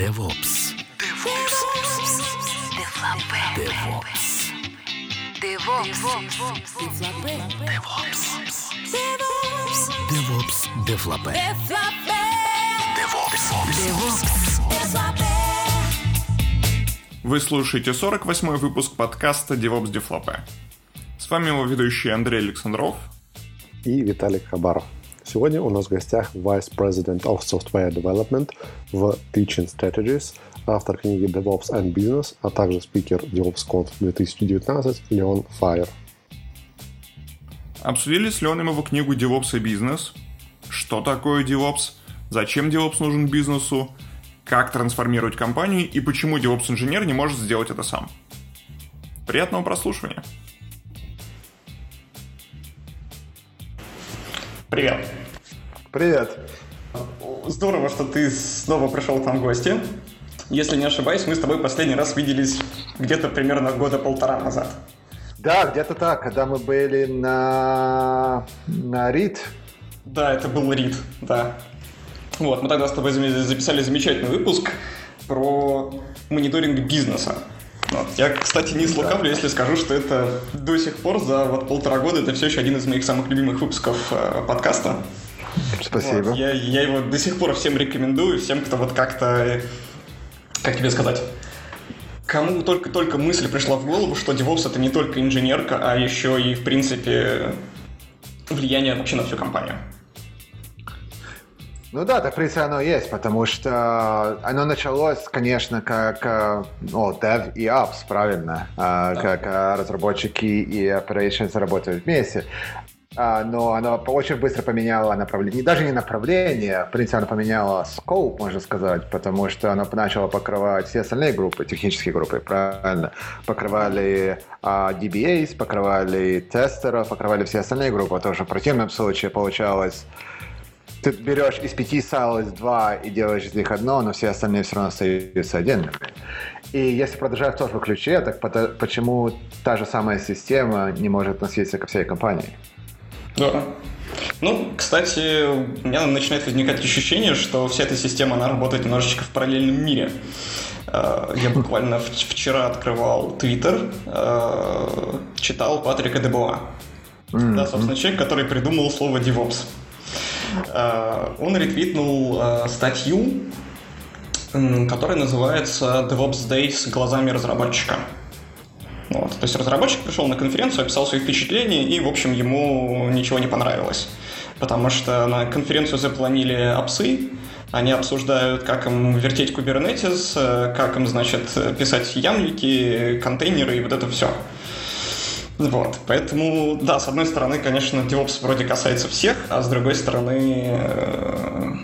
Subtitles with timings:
[0.00, 0.72] DevOps.
[0.96, 1.44] DevOps.
[3.58, 4.00] DevOps.
[5.42, 5.90] DevOps.
[10.08, 10.58] DevOps.
[10.86, 11.32] Девлапе.
[12.96, 13.44] DevOps.
[17.22, 20.40] Вы слушаете 48-й выпуск подкаста DevOps Дефлопе.
[21.18, 22.96] С вами его ведущий Андрей Александров.
[23.84, 24.84] и Виталик Хабаров.
[25.32, 28.50] Сегодня у нас в гостях Vice President of Software Development
[28.90, 30.34] в Teaching Strategies,
[30.66, 35.86] автор книги DevOps and Business, а также спикер DevOps 2019 Леон Файер.
[37.80, 40.14] Обсудили с Леоном его книгу DevOps и бизнес.
[40.68, 41.92] Что такое DevOps?
[42.30, 43.88] Зачем DevOps нужен бизнесу?
[44.44, 48.10] Как трансформировать компании и почему DevOps-инженер не может сделать это сам?
[49.28, 50.24] Приятного прослушивания!
[54.70, 55.04] Привет.
[55.92, 56.38] Привет!
[57.48, 59.80] Здорово, что ты снова пришел к нам в гости.
[60.48, 62.60] Если не ошибаюсь, мы с тобой последний раз виделись
[63.00, 64.68] где-то примерно года полтора назад.
[65.38, 69.40] Да, где-то так, когда мы были на, на РИД.
[70.04, 71.58] Да, это был Рид, да.
[72.38, 74.70] Вот, мы тогда с тобой записали замечательный выпуск
[75.26, 75.92] про
[76.28, 77.34] мониторинг бизнеса.
[77.90, 78.06] Вот.
[78.16, 82.20] Я, кстати, не слукавлю, если скажу, что это до сих пор за вот полтора года
[82.20, 85.02] это все еще один из моих самых любимых выпусков э, подкаста.
[85.82, 86.28] Спасибо.
[86.28, 89.60] Вот, я, я его до сих пор всем рекомендую, всем, кто вот как-то,
[90.62, 91.22] как тебе сказать,
[92.26, 96.54] кому только-только мысль пришла в голову, что DevOps это не только инженерка, а еще и,
[96.54, 97.54] в принципе,
[98.48, 99.76] влияние вообще на всю компанию.
[101.92, 107.10] Ну да, так в принципе оно есть, потому что оно началось, конечно, как э, ну,
[107.20, 108.68] Dev и Ops, правильно?
[108.76, 112.44] А, Как э, разработчики и operations работают вместе.
[113.16, 118.38] А, но оно очень быстро поменяло направление, даже не направление, в принципе, оно поменяло scope,
[118.38, 123.10] можно сказать, потому что оно начало покрывать все остальные группы, технические группы, правильно?
[123.46, 130.06] Покрывали а, DBAs, покрывали тестеров, покрывали все остальные группы, тоже в противном случае получалось
[131.02, 134.76] ты берешь из пяти silos два и делаешь из них одно, но все остальные все
[134.76, 135.92] равно остаются отдельными.
[136.72, 138.38] И если продолжать в том же ключе, так
[138.78, 139.32] почему
[139.64, 142.50] та же самая система не может относиться ко всей компании?
[143.40, 143.64] Да.
[144.42, 149.28] Ну, кстати, у меня начинает возникать ощущение, что вся эта система, она работает немножечко в
[149.28, 150.12] параллельном мире.
[150.88, 156.58] Э, Я буквально вчера открывал Твиттер, э, читал Патрика Дебуа.
[157.32, 159.64] Да, собственно, человек, который придумал слово DevOps.
[160.68, 163.44] Э, Он ретвитнул статью,
[164.52, 167.96] которая называется DevOps Days глазами разработчика.
[169.10, 169.30] Вот.
[169.32, 173.48] То есть разработчик пришел на конференцию, описал свои впечатления, и, в общем, ему ничего не
[173.48, 174.08] понравилось.
[174.58, 177.30] Потому что на конференцию запланили апсы,
[177.72, 181.42] они обсуждают, как им вертеть Kubernetes, как им, значит,
[181.78, 184.30] писать ямлики, контейнеры и вот это все.
[185.58, 190.64] Вот, поэтому, да, с одной стороны, конечно, DevOps вроде касается всех, а с другой стороны,
[190.70, 191.74] э,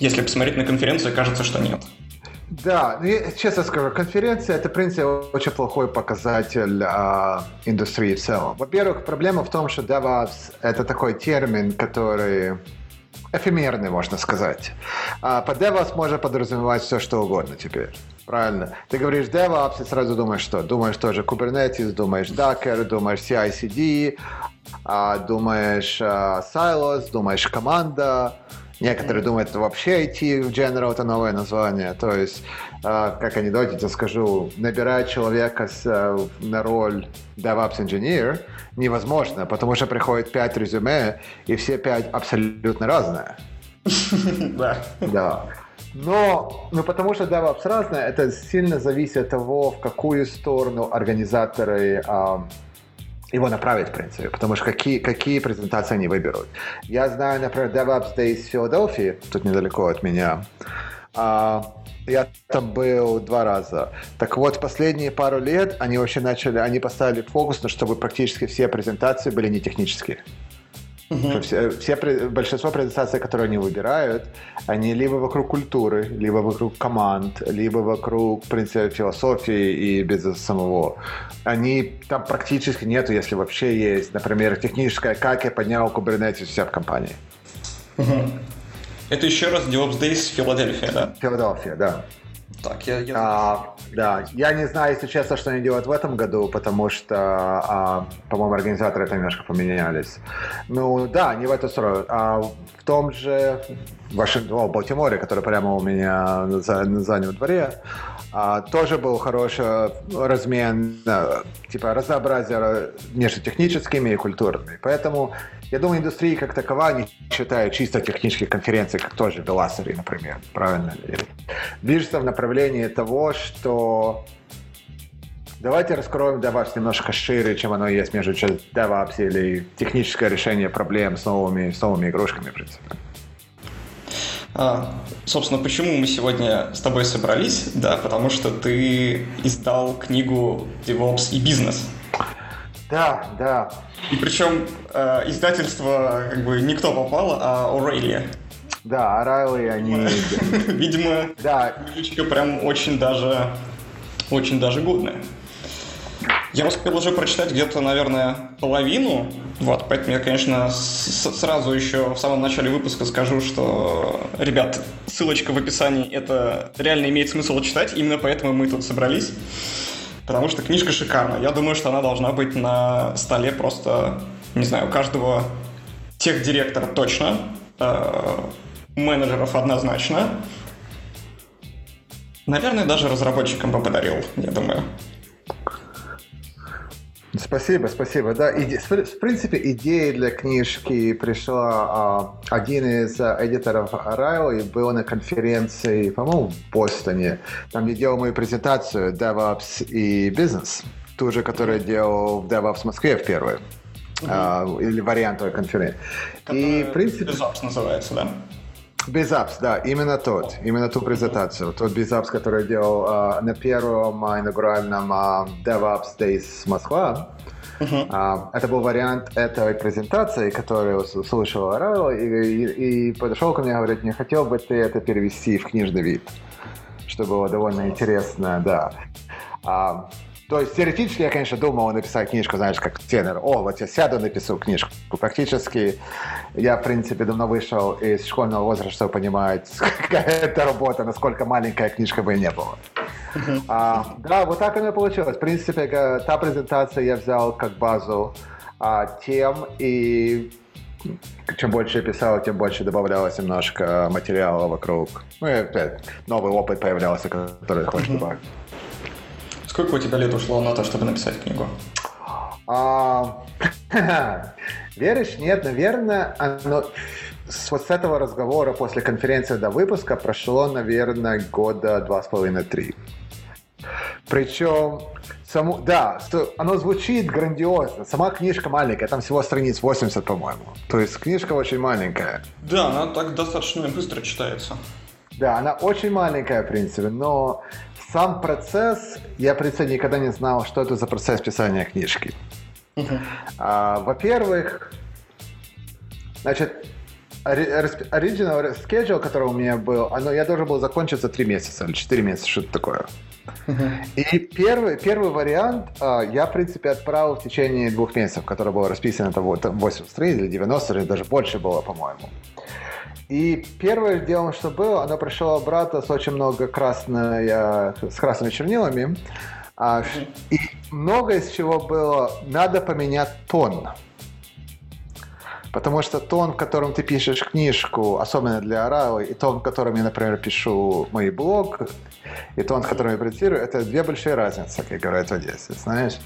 [0.00, 1.80] если посмотреть на конференцию, кажется, что нет.
[2.50, 8.20] Да, ну, я честно скажу, конференция это, в принципе, очень плохой показатель а, индустрии в
[8.20, 8.56] целом.
[8.56, 12.56] Во-первых, проблема в том, что DevOps это такой термин, который
[13.32, 14.72] эфемерный, можно сказать.
[15.20, 17.90] А, под DevOps можно подразумевать все, что угодно теперь.
[18.24, 18.74] Правильно.
[18.88, 20.62] Ты говоришь DevOps и сразу думаешь что?
[20.62, 24.18] Думаешь тоже Kubernetes, думаешь Docker, думаешь CI/CD,
[24.84, 28.36] а, думаешь а, Silos, думаешь команда.
[28.80, 31.94] Некоторые думают, это вообще IT в General это новое название.
[31.94, 32.44] То есть,
[32.84, 37.06] а, как анекдоте тебе скажу, набирать человека с, а, на роль
[37.36, 38.40] DevOps Engineer
[38.76, 43.36] невозможно, потому что приходит пять резюме, и все пять абсолютно разные.
[44.56, 44.76] Да.
[45.00, 45.44] Да.
[45.94, 52.02] Но, ну потому что DevOps разное, это сильно зависит от того, в какую сторону организаторы
[53.32, 56.48] его направить, в принципе, потому что какие, какие презентации они выберут.
[56.84, 60.44] Я знаю, например, DevOps Days в Филадельфии, тут недалеко от меня.
[61.14, 61.74] А,
[62.06, 63.92] я там был два раза.
[64.18, 68.68] Так вот, последние пару лет они вообще начали, они поставили фокус, на чтобы практически все
[68.68, 70.24] презентации были не технические.
[71.08, 71.96] Что Все, все
[72.28, 74.26] большинство презентаций, которые они выбирают,
[74.66, 80.98] они либо вокруг культуры, либо вокруг команд, либо вокруг, в принципе, философии и бизнеса самого.
[81.44, 86.70] Они там практически нету, если вообще есть, например, техническая, как я поднял Kubernetes себя в
[86.70, 87.16] компании.
[89.08, 91.14] Это еще раз DevOps Days Филадельфия, да?
[91.18, 92.04] Филадельфия, да.
[92.62, 92.98] Так, я...
[93.00, 93.14] я...
[93.16, 97.16] А, да, я не знаю, если честно, что они делают в этом году, потому что,
[97.16, 100.18] а, по-моему, организаторы это немножко поменялись.
[100.68, 102.04] Ну да, они в эту сторону.
[102.08, 103.62] А в том же
[104.12, 107.82] Вашингтон, о, Балтиморе, который прямо у меня на заднем дворе,
[108.32, 114.78] а, тоже был хороший размен, а, типа разнообразие между техническими и культурными.
[114.82, 115.32] Поэтому
[115.70, 120.94] я думаю, индустрия как такова не считает чисто технических конференций, как тоже Velocity, например, правильно?
[121.82, 124.24] Движется в направлении того, что
[125.60, 131.24] Давайте раскроем DevOps немножко шире, чем оно есть между DevOps или техническое решение проблем с
[131.24, 132.84] новыми, с новыми игрушками, в принципе.
[134.54, 134.94] А,
[135.24, 137.72] собственно, почему мы сегодня с тобой собрались?
[137.74, 141.88] Да, потому что ты издал книгу DevOps и бизнес.
[142.88, 143.72] Да, да.
[144.10, 148.26] И причем э, издательство как бы не кто попало, а Aurelia.
[148.84, 149.96] Да, O'Reilly, они...
[150.72, 151.74] Видимо, да.
[151.92, 153.52] книжечка прям очень даже,
[154.30, 155.16] очень даже годная.
[156.54, 159.30] Я успел уже прочитать где-то, наверное, половину,
[159.60, 165.58] вот, поэтому я, конечно, сразу еще в самом начале выпуска скажу, что, ребят, ссылочка в
[165.58, 169.30] описании, это реально имеет смысл читать, именно поэтому мы тут собрались,
[170.28, 171.40] потому что книжка шикарная.
[171.40, 174.20] Я думаю, что она должна быть на столе просто,
[174.54, 175.42] не знаю, у каждого
[176.18, 177.38] тех директора точно,
[177.80, 178.36] э,
[178.94, 180.28] менеджеров однозначно,
[182.46, 184.82] Наверное, даже разработчикам бы подарил, я думаю.
[187.36, 188.34] Спасибо, спасибо.
[188.34, 188.78] Да, иде...
[188.78, 196.10] в принципе, идея для книжки пришла а, один из эдиторов Райл и был на конференции,
[196.10, 197.38] по-моему, в Бостоне.
[197.70, 200.82] Там я делал мою презентацию DevOps и бизнес,
[201.18, 203.56] ту же, которую делал в DevOps Москве в первой.
[204.22, 204.30] Угу.
[204.30, 205.98] А, или вариант той конференции.
[206.50, 207.26] и, в принципе...
[207.26, 208.28] DevOps называется, да?
[209.08, 211.72] Безапс, да, именно тот, именно ту презентацию.
[211.72, 217.30] Тот Безапс, который я делал uh, на первом uh, инаугуральном uh, DevOps Days Москва.
[217.80, 218.08] Uh-huh.
[218.08, 223.72] Uh, это был вариант этой презентации, которую слышал Орел, и, и, и подошел ко мне
[223.72, 226.22] и говорит, не хотел бы ты это перевести в книжный вид,
[227.06, 228.92] что было довольно интересно, да.
[229.64, 230.04] Uh,
[230.48, 233.38] то есть теоретически я, конечно, думал написать книжку, знаешь, как тенор.
[233.42, 234.90] О, вот я сяду, напишу книжку.
[235.20, 235.98] Практически
[236.54, 241.90] я, в принципе, давно вышел из школьного возраста, чтобы понимать, какая это работа, насколько маленькая
[241.90, 242.78] книжка бы и не была.
[243.68, 245.36] А, да, вот так оно и получилось.
[245.36, 248.34] В принципе, та презентация я взял как базу
[248.80, 250.50] а, тем, и
[251.58, 255.24] чем больше я писал, тем больше добавлялось немножко материала вокруг.
[255.42, 255.66] Ну, и
[256.26, 258.40] новый опыт появлялся, который хочешь добавить.
[259.68, 261.66] Сколько у тебя лет ушло на то, чтобы написать книгу?
[262.66, 263.44] А,
[264.96, 265.38] веришь?
[265.38, 266.84] Нет, наверное, оно
[267.70, 272.94] вот с этого разговора после конференции до выпуска прошло, наверное, года два с половиной-три.
[274.28, 275.00] Причем,
[275.46, 276.20] саму, да,
[276.58, 278.04] оно звучит грандиозно.
[278.04, 280.64] Сама книжка маленькая, там всего страниц 80, по-моему.
[280.88, 282.42] То есть книжка очень маленькая.
[282.62, 284.76] Да, она так достаточно быстро читается.
[285.38, 287.62] Да, она очень маленькая, в принципе, но
[288.12, 292.32] сам процесс, я, в принципе, никогда не знал, что это за процесс писания книжки.
[292.96, 293.20] Uh-huh.
[293.58, 294.92] А, во-первых,
[296.42, 296.86] значит,
[297.44, 301.92] original schedule, который у меня был, оно, я должен был закончить за 3 месяца или
[301.92, 303.06] 4 месяца, что-то такое.
[303.66, 303.90] Uh-huh.
[304.16, 308.88] И первый, первый вариант а, я, в принципе, отправил в течение двух месяцев, который был
[308.88, 312.28] расписан, это 83 или 90, или даже больше было, по-моему.
[313.28, 319.16] И первое дело, что было, оно пришло обратно с очень много красной, с красными чернилами.
[319.76, 320.02] А,
[320.50, 320.58] и
[320.90, 323.88] много из чего было, надо поменять тон.
[325.72, 329.94] Потому что тон, в котором ты пишешь книжку, особенно для Орала, и тон, в котором
[329.96, 331.80] я, например, пишу мой блог,
[332.56, 336.18] и тон, в котором я презентирую, это две большие разницы, как говорят в Одессе, знаешь.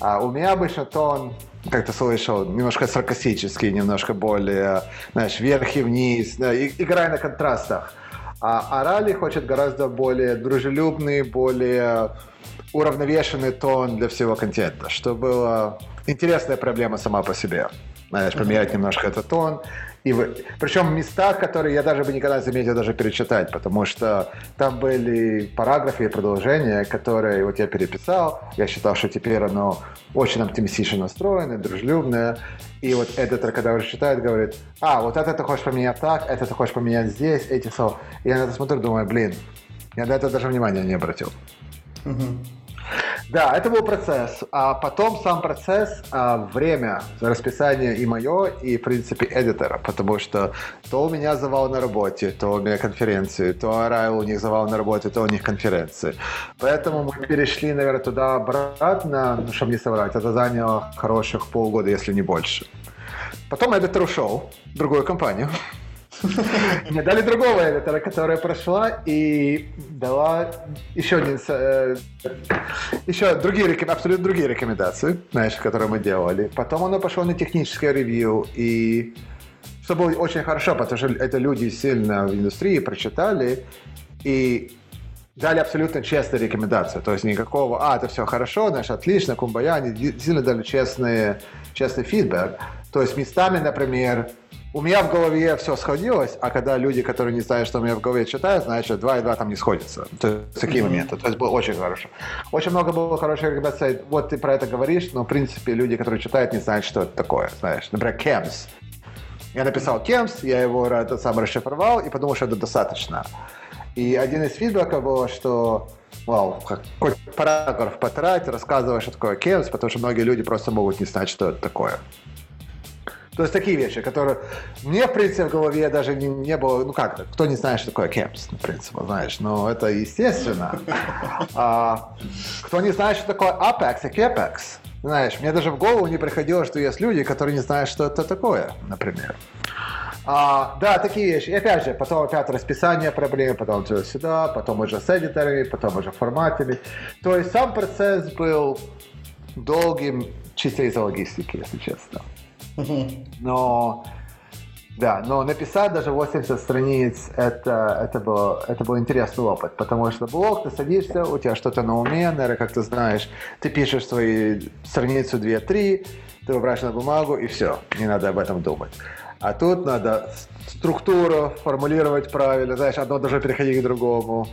[0.00, 1.34] А у меня обычно тон,
[1.70, 4.82] как ты слышал, немножко саркастический, немножко более,
[5.12, 7.92] знаешь, вверх и вниз, и, играя на контрастах.
[8.40, 12.10] А Арали хочет гораздо более дружелюбный, более
[12.72, 17.68] уравновешенный тон для всего контента, что было интересная проблема сама по себе.
[18.10, 19.62] Знаешь, поменять немножко этот тон
[20.06, 20.36] и вы...
[20.60, 24.78] Причем в местах, которые я даже бы никогда не заметил даже перечитать, потому что там
[24.78, 28.40] были параграфы и продолжения, которые вот я переписал.
[28.56, 29.82] Я считал, что теперь оно
[30.14, 32.38] очень оптимистично настроено, дружелюбное.
[32.82, 36.46] И вот этот, когда уже читает, говорит, а, вот это ты хочешь поменять так, это
[36.46, 37.98] ты хочешь поменять здесь, эти слова.
[38.22, 39.34] Я на это смотрю, думаю, блин,
[39.96, 41.32] я на это даже внимания не обратил.
[42.04, 42.46] Uh-huh.
[43.30, 44.44] Да, это был процесс.
[44.52, 50.52] А потом сам процесс, а, время, расписание и мое, и, в принципе, эдитора, потому что
[50.90, 54.68] то у меня завал на работе, то у меня конференции, то Арайл у них завал
[54.68, 56.14] на работе, то у них конференции.
[56.60, 60.14] Поэтому мы перешли, наверное, туда-обратно, ну, чтобы не соврать.
[60.14, 62.66] Это заняло хороших полгода, если не больше.
[63.50, 65.48] Потом эдитор ушел в другую компанию.
[66.90, 70.50] Мне дали другого эдитора, которая прошла и дала
[70.94, 71.96] еще один, э,
[73.06, 76.50] еще другие, абсолютно другие рекомендации, знаешь, которые мы делали.
[76.54, 79.14] Потом оно пошло на техническое ревью, и
[79.82, 83.64] что было очень хорошо, потому что это люди сильно в индустрии прочитали,
[84.24, 84.76] и
[85.36, 86.98] дали абсолютно честные рекомендации.
[87.00, 91.40] То есть никакого, а, это все хорошо, знаешь, отлично, кумбая, они действительно дали честные,
[91.74, 92.58] честный фидбэк.
[92.90, 94.30] То есть местами, например,
[94.76, 97.94] у меня в голове все сходилось, а когда люди, которые не знают, что у меня
[97.94, 100.06] в голове читают, значит, два и два там не сходятся.
[100.20, 100.88] То есть такие mm-hmm.
[100.88, 101.16] моменты.
[101.16, 102.10] То есть было очень хорошо.
[102.52, 104.02] Очень много было хороших рекомендаций.
[104.10, 107.16] Вот ты про это говоришь, но в принципе люди, которые читают, не знают, что это
[107.16, 107.50] такое.
[107.58, 108.66] Знаешь, например, Кемс.
[109.54, 113.24] Я написал Кемс, я его это сам расшифровал и подумал, что это достаточно.
[113.94, 115.88] И один из фидбэков было, что
[116.26, 121.06] вау, какой параграф потратить, рассказывая, что такое Кемс, потому что многие люди просто могут не
[121.06, 121.98] знать, что это такое.
[123.36, 124.38] То есть такие вещи, которые
[124.82, 127.90] мне, в принципе, в голове даже не, не было, ну как-то, кто не знает, что
[127.90, 130.78] такое кемпс, в принципе, знаешь, но это естественно.
[131.54, 132.16] А,
[132.62, 136.64] кто не знает, что такое Apex и Capex, знаешь, мне даже в голову не приходило,
[136.64, 139.36] что есть люди, которые не знают, что это такое, например.
[140.24, 141.50] А, да, такие вещи.
[141.50, 146.10] И опять же, потом опять расписание проблемы, потом сюда, потом уже с эдиторами, потом уже
[146.10, 146.78] форматами.
[147.22, 148.78] То есть сам процесс был
[149.54, 152.22] долгим чисто из-за логистики, если честно.
[153.40, 154.04] Но
[154.98, 160.26] да, но написать даже 80 страниц, это, это, был, это был интересный опыт, потому что
[160.26, 163.28] блог, ты садишься, у тебя что-то на уме, наверное, как ты знаешь,
[163.60, 166.06] ты пишешь свои страницу 2-3,
[166.46, 168.90] ты выбираешь на бумагу, и все, не надо об этом думать.
[169.38, 170.30] А тут надо
[170.66, 174.48] структуру формулировать правильно, знаешь, одно должно переходить к другому.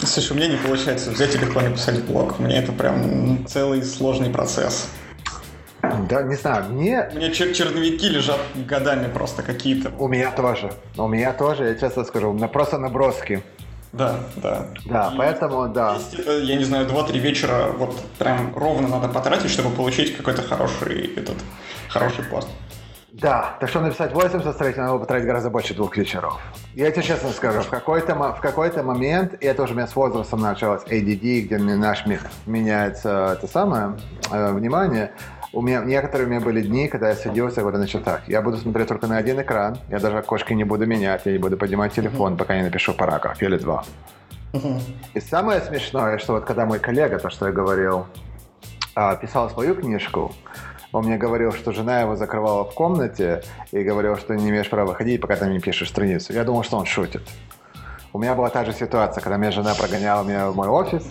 [0.00, 2.40] Слушай, у меня не получается взять и легко написать блог.
[2.40, 4.88] Мне это прям целый сложный процесс.
[6.08, 7.08] Да, не знаю, мне...
[7.12, 9.92] У меня чер черновики лежат годами просто какие-то.
[9.98, 10.72] У меня тоже.
[10.96, 13.42] У меня тоже, я честно скажу, у меня просто наброски.
[13.92, 14.66] Да, да.
[14.86, 15.94] Да, и поэтому, да.
[15.94, 20.42] Есть, это, я не знаю, 2-3 вечера вот прям ровно надо потратить, чтобы получить какой-то
[20.42, 21.36] хороший этот,
[21.88, 22.48] хороший пост.
[23.12, 26.40] Да, так что написать 80 страниц надо потратить гораздо больше двух вечеров.
[26.74, 29.94] Я тебе честно скажу, в какой-то, в какой-то момент, и это уже у меня с
[29.94, 32.04] возрастом началось, ADD, где наш
[32.46, 33.96] меняется это самое,
[34.32, 35.12] э, внимание,
[35.54, 38.56] у меня, некоторые у меня были дни, когда я садился говорю, значит так, я буду
[38.56, 41.92] смотреть только на один экран, я даже окошки не буду менять, я не буду поднимать
[41.92, 43.84] телефон, пока не напишу параграф или два.
[45.14, 48.06] И самое смешное, что вот когда мой коллега, то, что я говорил,
[48.94, 50.32] а, писал свою книжку,
[50.92, 53.42] он мне говорил, что жена его закрывала в комнате
[53.72, 56.32] и говорил, что не имеешь права выходить, пока ты не пишешь страницу.
[56.32, 57.22] Я думал, что он шутит.
[58.12, 61.04] У меня была та же ситуация, когда моя жена прогоняла меня в мой офис,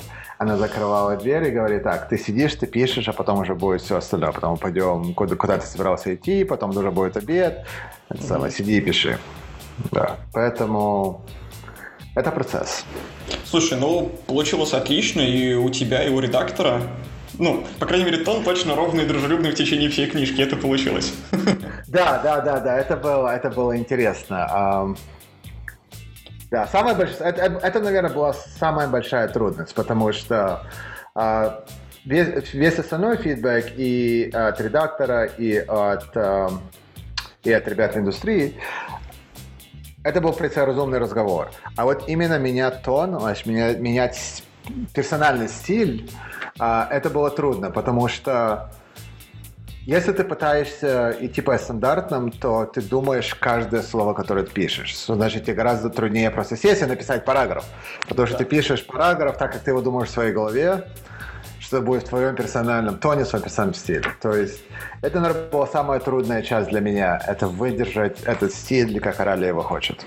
[0.43, 3.97] она закрывала дверь и говорит, так, ты сидишь, ты пишешь, а потом уже будет все
[3.97, 4.31] остальное.
[4.31, 7.65] Потом пойдем, куда, куда ты собирался идти, потом уже будет обед.
[8.09, 9.17] Это самое, сиди и пиши.
[9.91, 11.21] Да, поэтому
[12.15, 12.85] это процесс.
[13.45, 16.81] Слушай, ну, получилось отлично, и у тебя, и у редактора
[17.39, 20.41] ну, по крайней мере, тон точно ровный и дружелюбный в течение всей книжки.
[20.41, 21.13] Это получилось.
[21.87, 24.95] Да, да, да, да, это было, это было интересно.
[26.53, 30.61] Да, самая большая, это, это, наверное, была самая большая трудность, потому что
[31.15, 31.65] а,
[32.05, 36.51] весь, весь основной фидбэк и от редактора, и от, а,
[37.41, 38.55] и от ребят индустрии,
[40.03, 40.31] это был
[40.67, 41.49] разумный разговор.
[41.75, 43.15] А вот именно менять тон,
[43.47, 44.43] менять, менять
[44.93, 46.11] персональный стиль,
[46.59, 48.71] а, это было трудно, потому что
[49.85, 54.95] если ты пытаешься идти по стандартным, то ты думаешь каждое слово, которое ты пишешь.
[54.97, 57.65] Значит, тебе гораздо труднее просто сесть и написать параграф.
[58.07, 58.43] Потому что да.
[58.43, 60.87] ты пишешь параграф так, как ты его думаешь в своей голове,
[61.59, 64.05] что будет в твоем персональном тоне, в своем персональном стиле.
[64.21, 64.61] То есть
[65.01, 67.21] это, наверное, была самая трудная часть для меня.
[67.27, 70.05] Это выдержать этот стиль, как Орали его хочет.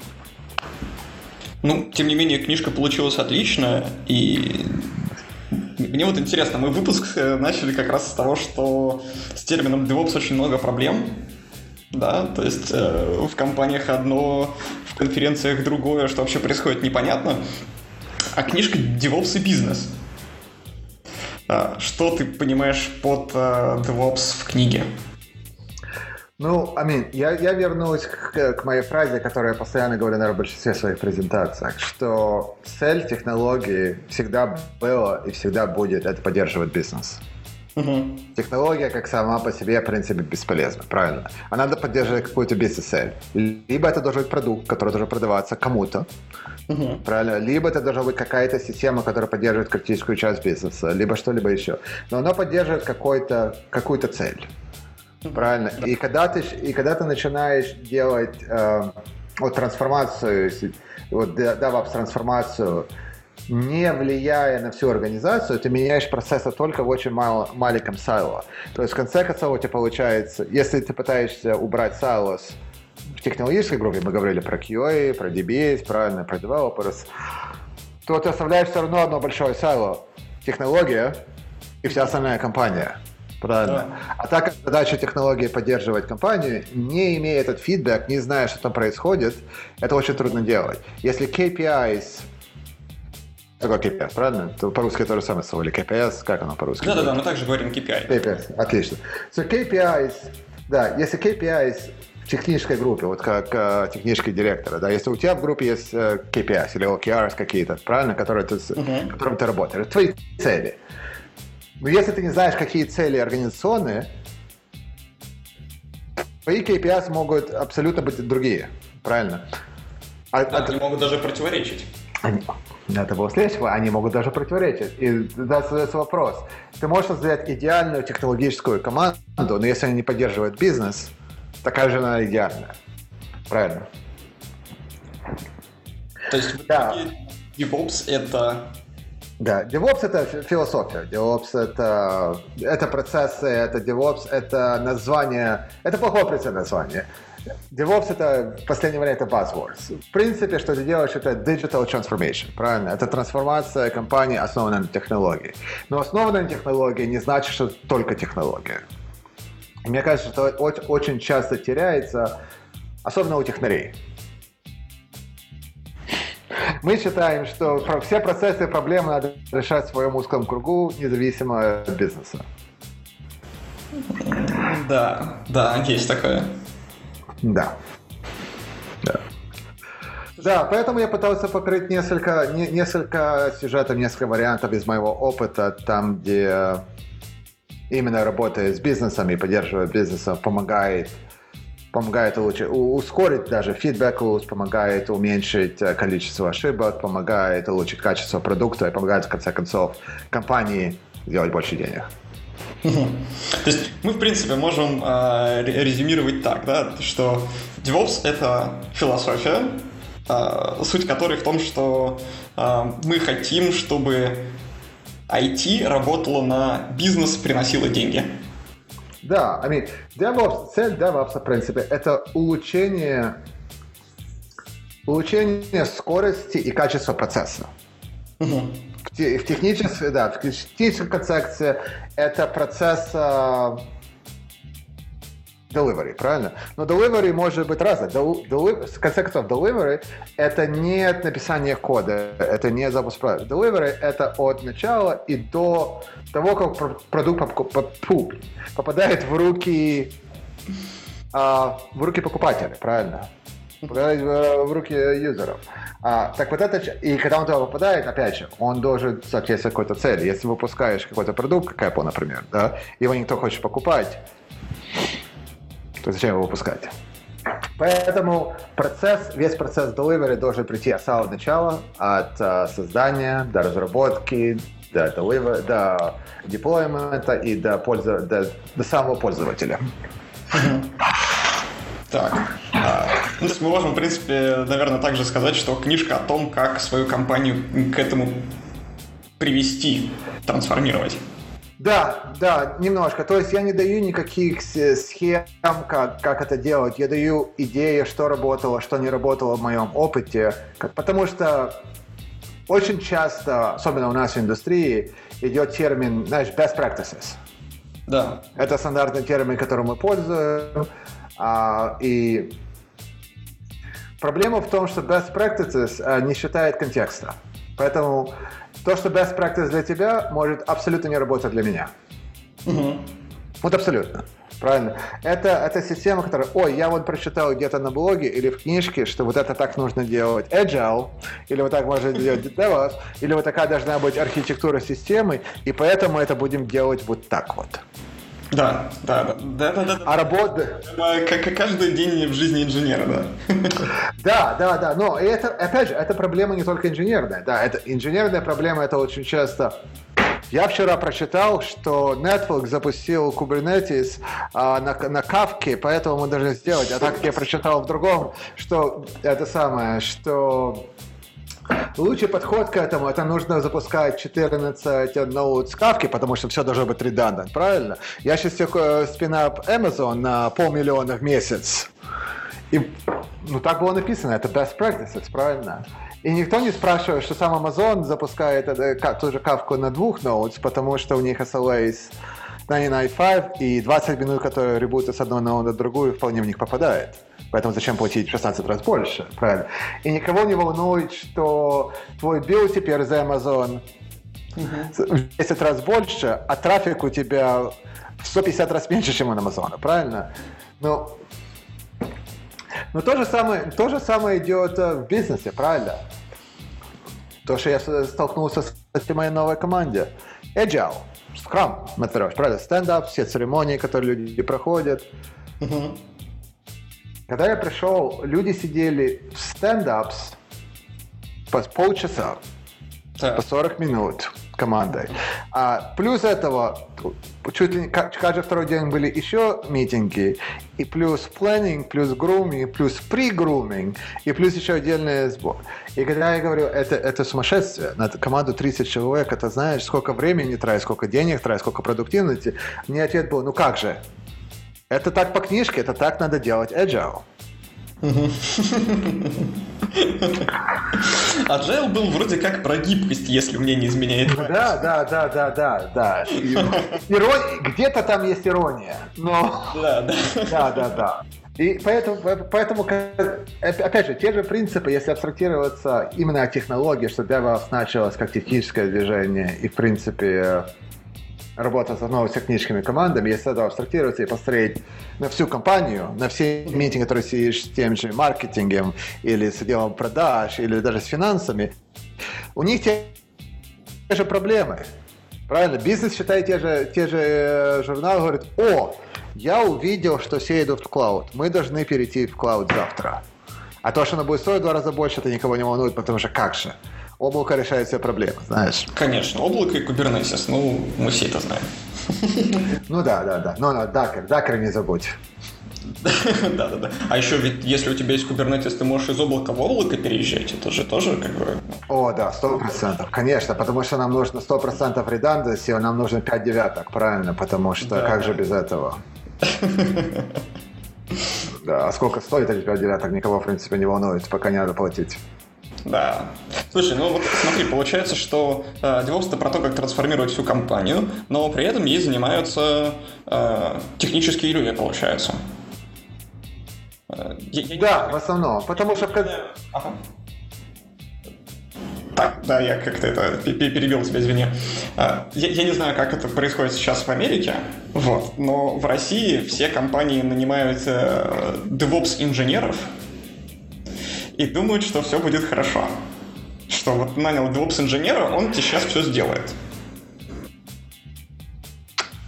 [1.63, 4.65] Ну, тем не менее, книжка получилась отличная, и
[5.79, 9.03] мне вот интересно, мы выпуск э, начали как раз с того, что
[9.35, 11.07] с термином DevOps очень много проблем,
[11.91, 14.55] да, то есть э, в компаниях одно,
[14.87, 17.37] в конференциях другое, что вообще происходит непонятно.
[18.35, 19.89] А книжка DevOps и бизнес.
[21.49, 24.85] А, что ты понимаешь под э, DevOps в книге?
[26.39, 30.75] Ну, Амин, я, я вернусь к, к моей фразе, которую я постоянно говорю на большинстве
[30.75, 37.21] своих презентациях, что цель технологии всегда была и всегда будет это поддерживать бизнес.
[37.75, 38.19] Угу.
[38.37, 41.31] Технология как сама по себе, в принципе, бесполезна, правильно?
[41.49, 43.15] А надо поддерживать какую-то бизнес-цель.
[43.33, 46.07] Либо это должен быть продукт, который должен продаваться кому-то,
[46.69, 47.01] угу.
[47.03, 47.39] правильно?
[47.39, 51.79] Либо это должна быть какая-то система, которая поддерживает критическую часть бизнеса, либо что-либо еще.
[52.11, 54.47] Но она поддерживает какую-то какую-то цель.
[55.35, 55.71] Правильно.
[55.85, 58.91] И когда ты, и когда ты начинаешь делать, э,
[59.39, 60.51] вот трансформацию,
[61.11, 62.87] вот DevOps трансформацию,
[63.49, 68.45] не влияя на всю организацию, ты меняешь процессы только в очень мало, маленьком сайло.
[68.75, 72.51] То есть в конце концов у тебя получается, если ты пытаешься убрать сайлос
[73.17, 77.07] в технологической группе, мы говорили про QA, про DBA, правильно, про developers,
[78.07, 80.07] то ты оставляешь все равно одно большое сайло.
[80.45, 81.15] Технология
[81.83, 82.97] и вся остальная компания.
[83.41, 83.87] Правильно.
[83.89, 83.99] Да.
[84.19, 88.73] А так как задача технологии поддерживать компанию, не имея этот фидбэк, не зная, что там
[88.73, 89.37] происходит,
[89.81, 90.79] это очень трудно делать.
[91.03, 92.23] Если KPIs
[93.59, 94.49] такое KPI, правильно?
[94.61, 96.85] То по-русски то же самое слово, или KPS, как оно по-русски?
[96.85, 98.09] Да-да-да, мы также говорим KPI.
[98.09, 98.99] KPS, отлично.
[99.35, 100.15] So KPIs,
[100.69, 101.91] да, если KPIs
[102.25, 105.95] в технической группе, вот как э, технический директор, да, если у тебя в группе есть
[105.95, 109.11] э, KPIs или OKRs какие-то, правильно, которые ты, uh-huh.
[109.11, 110.77] которым ты работаешь, твои цели.
[111.81, 114.09] Но если ты не знаешь, какие цели организационные,
[116.45, 118.71] твои KPIs могут абсолютно быть другие,
[119.03, 119.47] правильно?
[120.31, 121.87] А, да, а, они могут даже противоречить.
[122.23, 122.43] Они,
[122.89, 124.93] это было следующего, они могут даже противоречить.
[124.99, 126.45] И задается вопрос.
[126.81, 131.11] Ты можешь создать идеальную технологическую команду, но если они не поддерживают бизнес,
[131.63, 132.75] такая же она идеальная.
[133.49, 133.87] Правильно?
[136.31, 136.97] То есть да.
[137.57, 138.73] DevOps это
[139.39, 146.61] да, DevOps это философия, DevOps это, это процессы, это DevOps это название, это плохое прицельное
[146.61, 147.07] название.
[147.71, 150.01] DevOps это в последнее время это buzzwords.
[150.01, 152.89] В принципе, что ты делаешь, это digital transformation, правильно?
[152.89, 155.55] Это трансформация компании, основанная на технологии.
[155.91, 158.81] Но основанная на технологии не значит, что только технология.
[159.85, 160.49] Мне кажется, что
[160.89, 162.41] очень часто теряется,
[163.05, 163.95] особенно у технарей.
[166.83, 171.91] Мы считаем, что все процессы и проблемы надо решать в своем узком кругу, независимо от
[171.91, 172.45] бизнеса.
[174.89, 176.43] Да, да, есть такое.
[177.43, 177.77] Да.
[179.03, 179.21] Да.
[180.37, 186.19] Да, поэтому я пытался покрыть несколько, не, несколько сюжетов, несколько вариантов из моего опыта, там,
[186.19, 186.77] где
[187.91, 191.09] именно работая с бизнесом и поддерживая бизнесом помогает
[191.97, 198.91] помогает лучше ускорить даже фидбэк, помогает уменьшить э, количество ошибок, помогает улучшить качество продукта и
[198.91, 199.97] помогает, в конце концов,
[200.29, 202.05] компании сделать больше денег.
[202.83, 202.91] То
[203.65, 207.43] есть мы, в принципе, можем э, резюмировать так, да, что
[207.83, 209.63] DevOps— это философия,
[210.29, 212.21] э, суть которой в том, что
[212.59, 214.37] э, мы хотим, чтобы
[215.31, 218.23] IT работало на бизнес, приносило деньги.
[219.29, 223.37] Да, I mean, DevOps, цель DevOps, в принципе, это улучшение,
[225.07, 227.67] улучшение скорости и качества процесса.
[228.39, 228.71] Uh-huh
[229.17, 231.77] в технической, да, в технической концепции
[232.17, 233.81] это процесс uh,
[235.77, 236.53] delivery, правильно?
[236.77, 238.09] Но delivery может быть разный.
[238.09, 240.03] Deli- в конце концов, delivery—
[240.37, 243.55] это не написание кода, это не запуск продукта.
[243.55, 247.55] Delivery— это от начала и до того, как продукт
[248.75, 250.13] попадает в руки,
[251.33, 253.29] uh, в руки покупателя, правильно?
[253.83, 255.61] в руки юзеров.
[256.03, 259.95] А, так вот это, и когда он туда попадает, опять же, он должен соответствовать какой-то
[259.95, 260.27] цели.
[260.27, 264.19] Если выпускаешь какой-то продукт, как Apple, например, да, его никто хочет покупать,
[266.07, 266.89] то зачем его выпускать?
[267.79, 274.57] Поэтому процесс, весь процесс delivery должен прийти от самого начала, от uh, создания до разработки,
[274.93, 276.15] до, deliver, до
[276.45, 279.81] деплоймента и до, пользу, до, до самого пользователя.
[282.09, 282.33] Так.
[282.73, 283.09] А,
[283.41, 286.79] ну, то есть мы можем, в принципе, наверное, также сказать, что книжка о том, как
[286.79, 288.33] свою компанию к этому
[289.39, 290.13] привести,
[290.47, 291.19] трансформировать.
[291.79, 293.25] Да, да, немножко.
[293.25, 295.45] То есть я не даю никаких схем,
[295.89, 296.99] как, как это делать.
[296.99, 300.55] Я даю идеи, что работало, что не работало в моем опыте.
[300.95, 301.75] Потому что
[302.69, 305.13] очень часто, особенно у нас в индустрии,
[305.43, 307.35] идет термин, знаешь, best practices.
[308.07, 308.43] Да.
[308.57, 310.87] Это стандартный термин, которым мы пользуемся.
[311.39, 312.59] А, и
[314.21, 317.35] проблема в том, что best practices а, не считает контекста.
[317.77, 318.33] Поэтому
[318.87, 321.91] то, что best practice для тебя, может абсолютно не работать для меня.
[322.65, 322.99] Угу.
[323.63, 324.25] Вот абсолютно.
[324.61, 324.97] Правильно.
[325.25, 329.25] Это, это система, которая, ой, я вот прочитал где-то на блоге или в книжке, что
[329.25, 331.09] вот это так нужно делать agile,
[331.49, 336.21] или вот так можно делать DevOps, или вот такая должна быть архитектура системы, и поэтому
[336.21, 337.81] это будем делать вот так вот.
[338.53, 339.99] Да, да, да, да, да, да.
[340.07, 340.81] А работа...
[340.97, 343.27] Как каждый день в жизни инженера, да.
[344.23, 344.95] Да, да, да.
[344.95, 347.43] Но это, опять же, это проблема не только инженерная.
[347.45, 349.75] Да, это инженерная проблема, это очень часто
[350.51, 354.21] Я вчера прочитал, что Netflix запустил Kubernetes
[354.55, 356.93] а, на, на кавке, поэтому мы должны сделать.
[356.93, 360.87] А так я прочитал в другом, что это самое, что
[361.97, 366.85] Лучший подход к этому, это нужно запускать 14 ноут с кавки, потому что все должно
[366.87, 367.97] быть redundant, правильно?
[368.21, 368.53] Я сейчас
[369.11, 371.89] спинап Amazon на полмиллиона в месяц.
[372.71, 372.91] И,
[373.49, 375.85] ну, так было написано, это best practices, правильно?
[376.23, 380.25] И никто не спрашивает, что сам Amazon запускает э, как, ту же кавку на двух
[380.25, 382.11] ноутс, потому что у них SLAs
[382.69, 387.15] 99.5 и 20 минут, которые ребуты с одной на другую, вполне в них попадает.
[387.53, 389.67] Поэтому зачем платить в 16 раз больше, правильно?
[390.03, 393.81] И никого не волнует, что твой bill теперь за Amazon
[394.57, 397.71] в 10 раз больше, а трафик у тебя
[398.19, 400.33] в 150 раз меньше, чем у Amazon, правильно?
[400.81, 401.17] Но
[402.93, 405.95] но то же самое, то же самое идет э, в бизнесе, правильно?
[407.47, 410.09] То, что я столкнулся с этой моей новой команде.
[410.55, 410.95] Agile,
[411.37, 412.59] Scrum, методология, правильно?
[412.59, 415.05] Стендап, все церемонии, которые люди проходят.
[415.61, 415.97] Угу.
[417.29, 420.33] Когда я пришел, люди сидели в стендапс
[421.51, 422.39] по полчаса,
[423.19, 423.37] так.
[423.37, 425.09] по 40 минут командой.
[425.53, 426.89] А плюс этого,
[427.53, 430.39] чуть ли не каждый второй день были еще митинги,
[430.79, 435.57] и плюс планинг, плюс груминг, плюс при-груминг, и плюс еще отдельный сбор.
[435.95, 440.57] И когда я говорю, это, это сумасшествие, на команду 30 человек, это знаешь, сколько времени
[440.57, 442.55] тратить, сколько денег тратить, сколько продуктивности,
[442.89, 444.01] мне ответ был, ну как же,
[444.89, 447.23] это так по книжке, это так надо делать agile.
[451.49, 455.91] Agile был вроде как про гибкость, если мне не изменяет Да, да, да, да, да,
[455.95, 456.25] да.
[456.25, 459.65] Ирония, где-то там есть ирония, но...
[459.75, 460.15] Да, да.
[460.51, 461.23] Да, да, да.
[461.57, 462.19] И поэтому,
[462.51, 462.87] поэтому,
[463.63, 468.89] опять же, те же принципы, если абстрактироваться именно от технологии, что DevOps началось как техническое
[468.89, 470.67] движение, и, в принципе,
[471.57, 474.83] работа с новыми техническими командами, если это абстрактироваться и построить
[475.19, 479.95] на всю компанию, на все митинги, которые сидишь с тем же маркетингом или с отделом
[479.95, 481.73] продаж, или даже с финансами,
[482.55, 483.05] у них те,
[484.11, 484.85] же проблемы.
[485.49, 485.79] Правильно?
[485.79, 488.97] Бизнес считает те же, те же э, журналы, говорит, о,
[489.35, 493.23] я увидел, что все идут в клауд, мы должны перейти в клауд завтра.
[493.83, 496.19] А то, что оно будет стоить в два раза больше, это никого не волнует, потому
[496.19, 496.75] что как же?
[497.19, 498.87] Облако решает все проблемы, знаешь.
[498.95, 501.63] Конечно, облако и Kubernetes, ну, мы все это знаем.
[502.89, 503.55] Ну да, да, да.
[503.59, 505.09] Но, но Дакер, Дакер не забудь.
[506.57, 506.91] Да, да, да.
[507.09, 510.53] А еще ведь если у тебя есть Kubernetes, ты можешь из облака в облако переезжать.
[510.53, 511.57] Это же тоже как бы...
[511.89, 513.11] О, да, сто процентов.
[513.11, 517.35] Конечно, потому что нам нужно сто процентов redundancy, а нам нужно 5 девяток, правильно?
[517.35, 518.03] Потому что да.
[518.03, 518.99] как же без этого?
[521.65, 524.73] Да, а сколько стоит эти 5 девяток, никого, в принципе, не волнует, пока не надо
[524.73, 525.19] платить.
[525.85, 526.27] Да.
[526.77, 531.09] Слушай, ну вот смотри, получается, что э, DevOps это про то, как трансформировать всю компанию,
[531.31, 532.93] но при этом ей занимаются
[533.25, 535.35] э, технические люди, получается.
[537.09, 538.63] Э, я, я да, в основном.
[538.63, 539.07] Потому что...
[539.73, 539.93] Ага.
[542.15, 544.45] Так, да, я как-то это перебил тебя, извини.
[544.99, 547.55] Э, я, я не знаю, как это происходит сейчас в Америке,
[547.95, 552.77] вот, но в России все компании нанимают э, DevOps-инженеров,
[554.37, 555.89] и думают, что все будет хорошо.
[556.87, 559.53] Что вот нанял DevOps-инженера, он сейчас все сделает.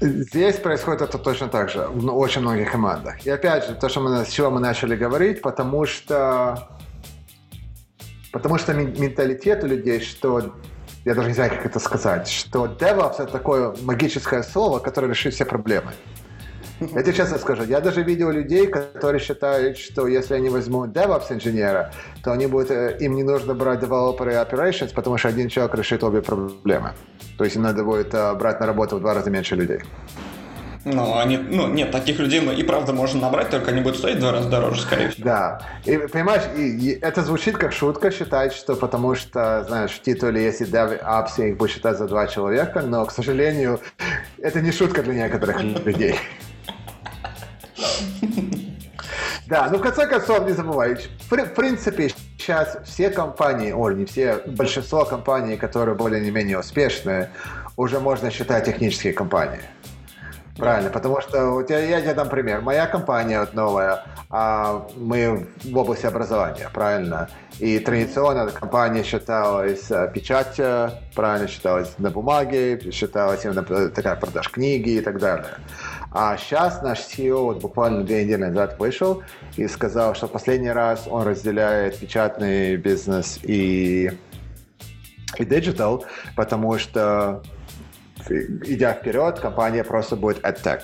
[0.01, 3.25] Здесь происходит это точно так же в очень многих командах.
[3.25, 6.71] И опять же, то, что мы, с чего мы начали говорить, потому что
[8.33, 10.57] потому что менталитет у людей, что
[11.05, 15.35] я даже не знаю, как это сказать, что DevOps это такое магическое слово, которое решит
[15.35, 15.93] все проблемы.
[16.81, 21.33] Я тебе честно скажу, я даже видел людей, которые считают, что если они возьмут DevOps
[21.33, 25.49] инженера, то они будут, э, им не нужно брать developer и operations, потому что один
[25.49, 26.93] человек решит обе проблемы.
[27.37, 29.81] То есть им надо будет э, брать на работу в два раза меньше людей.
[30.85, 34.21] Ну, они, ну, нет, таких людей и правда можно набрать, только они будут стоить в
[34.21, 35.25] два раза дороже, скорее всего.
[35.25, 35.61] Да.
[35.85, 40.45] И, понимаешь, и, и это звучит как шутка считать, что потому что, знаешь, в титуле
[40.45, 43.81] есть DevOps, их будет считать за два человека, но, к сожалению,
[44.39, 46.15] это не шутка для некоторых людей.
[49.49, 50.97] Да, ну в конце концов, не забывай,
[51.31, 57.31] в, принципе, сейчас все компании, ой, не все, большинство компаний, которые более не менее успешные,
[57.77, 59.63] уже можно считать технические компании.
[60.59, 62.61] Правильно, потому что у тебя, я тебе дам пример.
[62.61, 67.29] Моя компания вот новая, а мы в области образования, правильно?
[67.61, 74.51] И традиционно компания считалась э, печать, э, правильно считалась на бумаге, считалась именно такая продаж
[74.51, 75.55] книги и так далее.
[76.11, 79.23] А сейчас наш CEO вот буквально две недели назад вышел
[79.57, 84.11] и сказал, что последний раз он разделяет печатный бизнес и,
[85.37, 87.43] и digital, потому что
[88.31, 90.83] идя вперед, компания просто будет EdTech.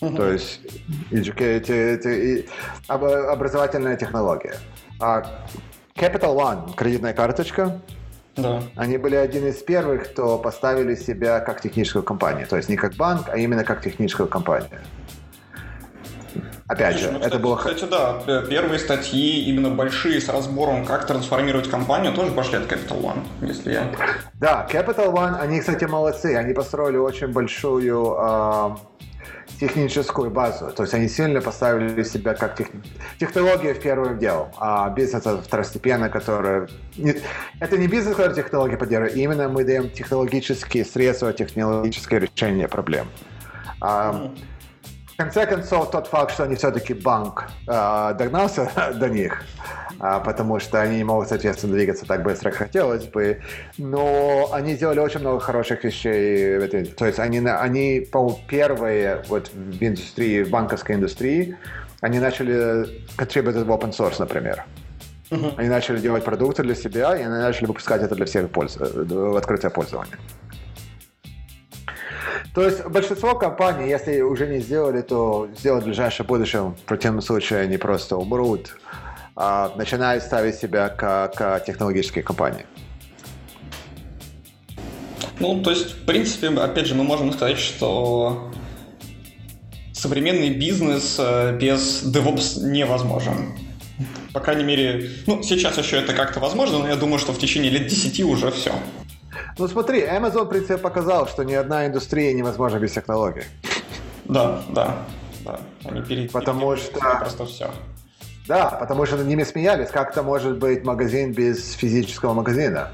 [0.00, 0.60] То есть
[1.10, 2.48] educate,
[2.86, 4.54] образовательная технология.
[5.00, 5.22] А
[5.96, 7.80] Capital One, кредитная карточка,
[8.42, 8.62] да.
[8.76, 12.46] Они были один из первых, кто поставили себя как техническую компанию.
[12.46, 14.70] То есть не как банк, а именно как техническую компанию.
[16.68, 17.56] Опять же, ну, это кстати, было...
[17.56, 23.00] Кстати, да, первые статьи, именно большие, с разбором, как трансформировать компанию, тоже пошли от Capital
[23.00, 23.90] One, если я...
[24.34, 26.36] Да, Capital One, они, кстати, молодцы.
[26.36, 28.76] Они построили очень большую э,
[29.60, 30.70] техническую базу.
[30.70, 32.68] То есть они сильно поставили себя как тех...
[33.18, 36.68] технология в первым делом, а бизнес это второстепенно, который...
[37.60, 43.08] Это не бизнес, который технологии поддерживает, именно мы даем технологические средства, технологическое решение проблем.
[43.80, 44.32] А,
[45.12, 49.42] в конце концов, тот факт, что они все-таки банк э, догнался до них,
[49.98, 53.40] потому что они не могут, соответственно, двигаться так быстро, как хотелось бы,
[53.78, 56.58] но они сделали очень много хороших вещей.
[56.96, 61.56] То есть они, они по первые вот в индустрии, в банковской индустрии,
[62.00, 64.64] они начали contribute в open source, например.
[65.30, 65.54] Uh-huh.
[65.56, 68.76] Они начали делать продукты для себя, и они начали выпускать это для всех польз...
[68.78, 70.16] в открытое пользование.
[72.54, 76.74] То есть большинство компаний, если уже не сделали, то сделают в ближайшем будущем.
[76.74, 79.07] В противном случае они просто умрут, а
[79.76, 82.66] начинают ставить себя как технологические компании.
[85.40, 88.50] Ну, то есть, в принципе, опять же, мы можем сказать, что
[89.92, 93.56] современный бизнес э, без DevOps невозможен.
[94.32, 97.70] По крайней мере, ну, сейчас еще это как-то возможно, но я думаю, что в течение
[97.70, 98.72] лет 10 уже все.
[99.58, 103.44] Ну смотри, Amazon, в принципе, показал, что ни одна индустрия невозможна без технологий.
[104.24, 104.98] Да, да,
[105.44, 105.60] да.
[105.84, 107.00] Они перед, потому что...
[107.00, 107.70] просто все.
[108.48, 109.90] Да, потому что над ними смеялись.
[109.90, 112.88] Как то может быть магазин без физического магазина?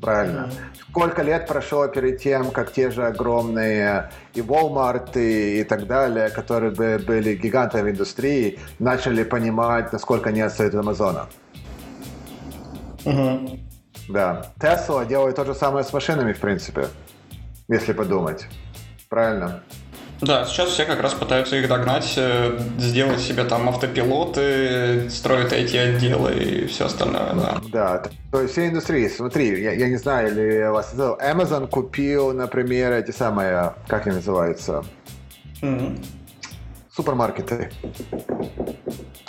[0.00, 0.48] Правильно.
[0.48, 0.90] Mm-hmm.
[0.90, 6.30] Сколько лет прошло перед тем, как те же огромные и Walmart и, и так далее,
[6.30, 11.26] которые бы были гигантами индустрии, начали понимать, насколько они отстают от Амазона.
[13.04, 13.60] Mm-hmm.
[14.08, 14.52] Да.
[14.60, 16.86] Tesla делает то же самое с машинами, в принципе,
[17.68, 18.46] если подумать.
[19.08, 19.62] Правильно?
[20.22, 25.76] Да, сейчас все как раз пытаются их догнать, э, сделать себе там автопилоты, строят эти
[25.76, 27.60] отделы и все остальное, да.
[27.72, 32.32] Да, то есть все индустрии, смотри, я, я не знаю, или вас это Amazon купил,
[32.32, 34.84] например, эти самые, как они называются?
[35.60, 36.04] Mm-hmm.
[36.94, 37.72] Супермаркеты.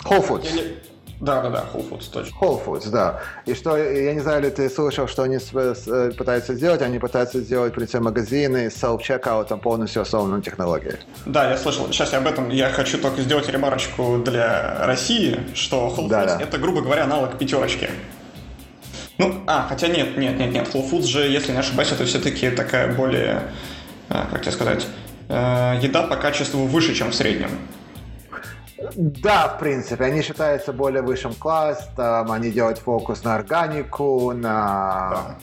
[0.04, 0.93] Whole Foods.
[1.20, 2.36] Да, да, да, Whole Foods, точно.
[2.40, 3.20] Whole Foods, да.
[3.46, 6.82] И что, я не знаю, ли ты слышал, что они э, пытаются сделать?
[6.82, 10.96] Они пытаются сделать, при магазины с self-checkout полностью основан на технологии.
[11.26, 11.86] Да, я слышал.
[11.86, 16.24] Сейчас я об этом, я хочу только сделать ремарочку для России, что Whole Foods да,
[16.26, 16.40] да.
[16.40, 17.88] это, грубо говоря, аналог пятерочки.
[19.18, 20.68] Ну, а, хотя нет, нет, нет, нет.
[20.72, 23.42] Whole Foods же, если не ошибаюсь, это все-таки такая более,
[24.08, 24.86] э, как тебе сказать,
[25.28, 27.50] э, еда по качеству выше, чем в среднем.
[28.94, 35.36] Да, в принципе, они считаются более высшим классом, они делают фокус на органику, на...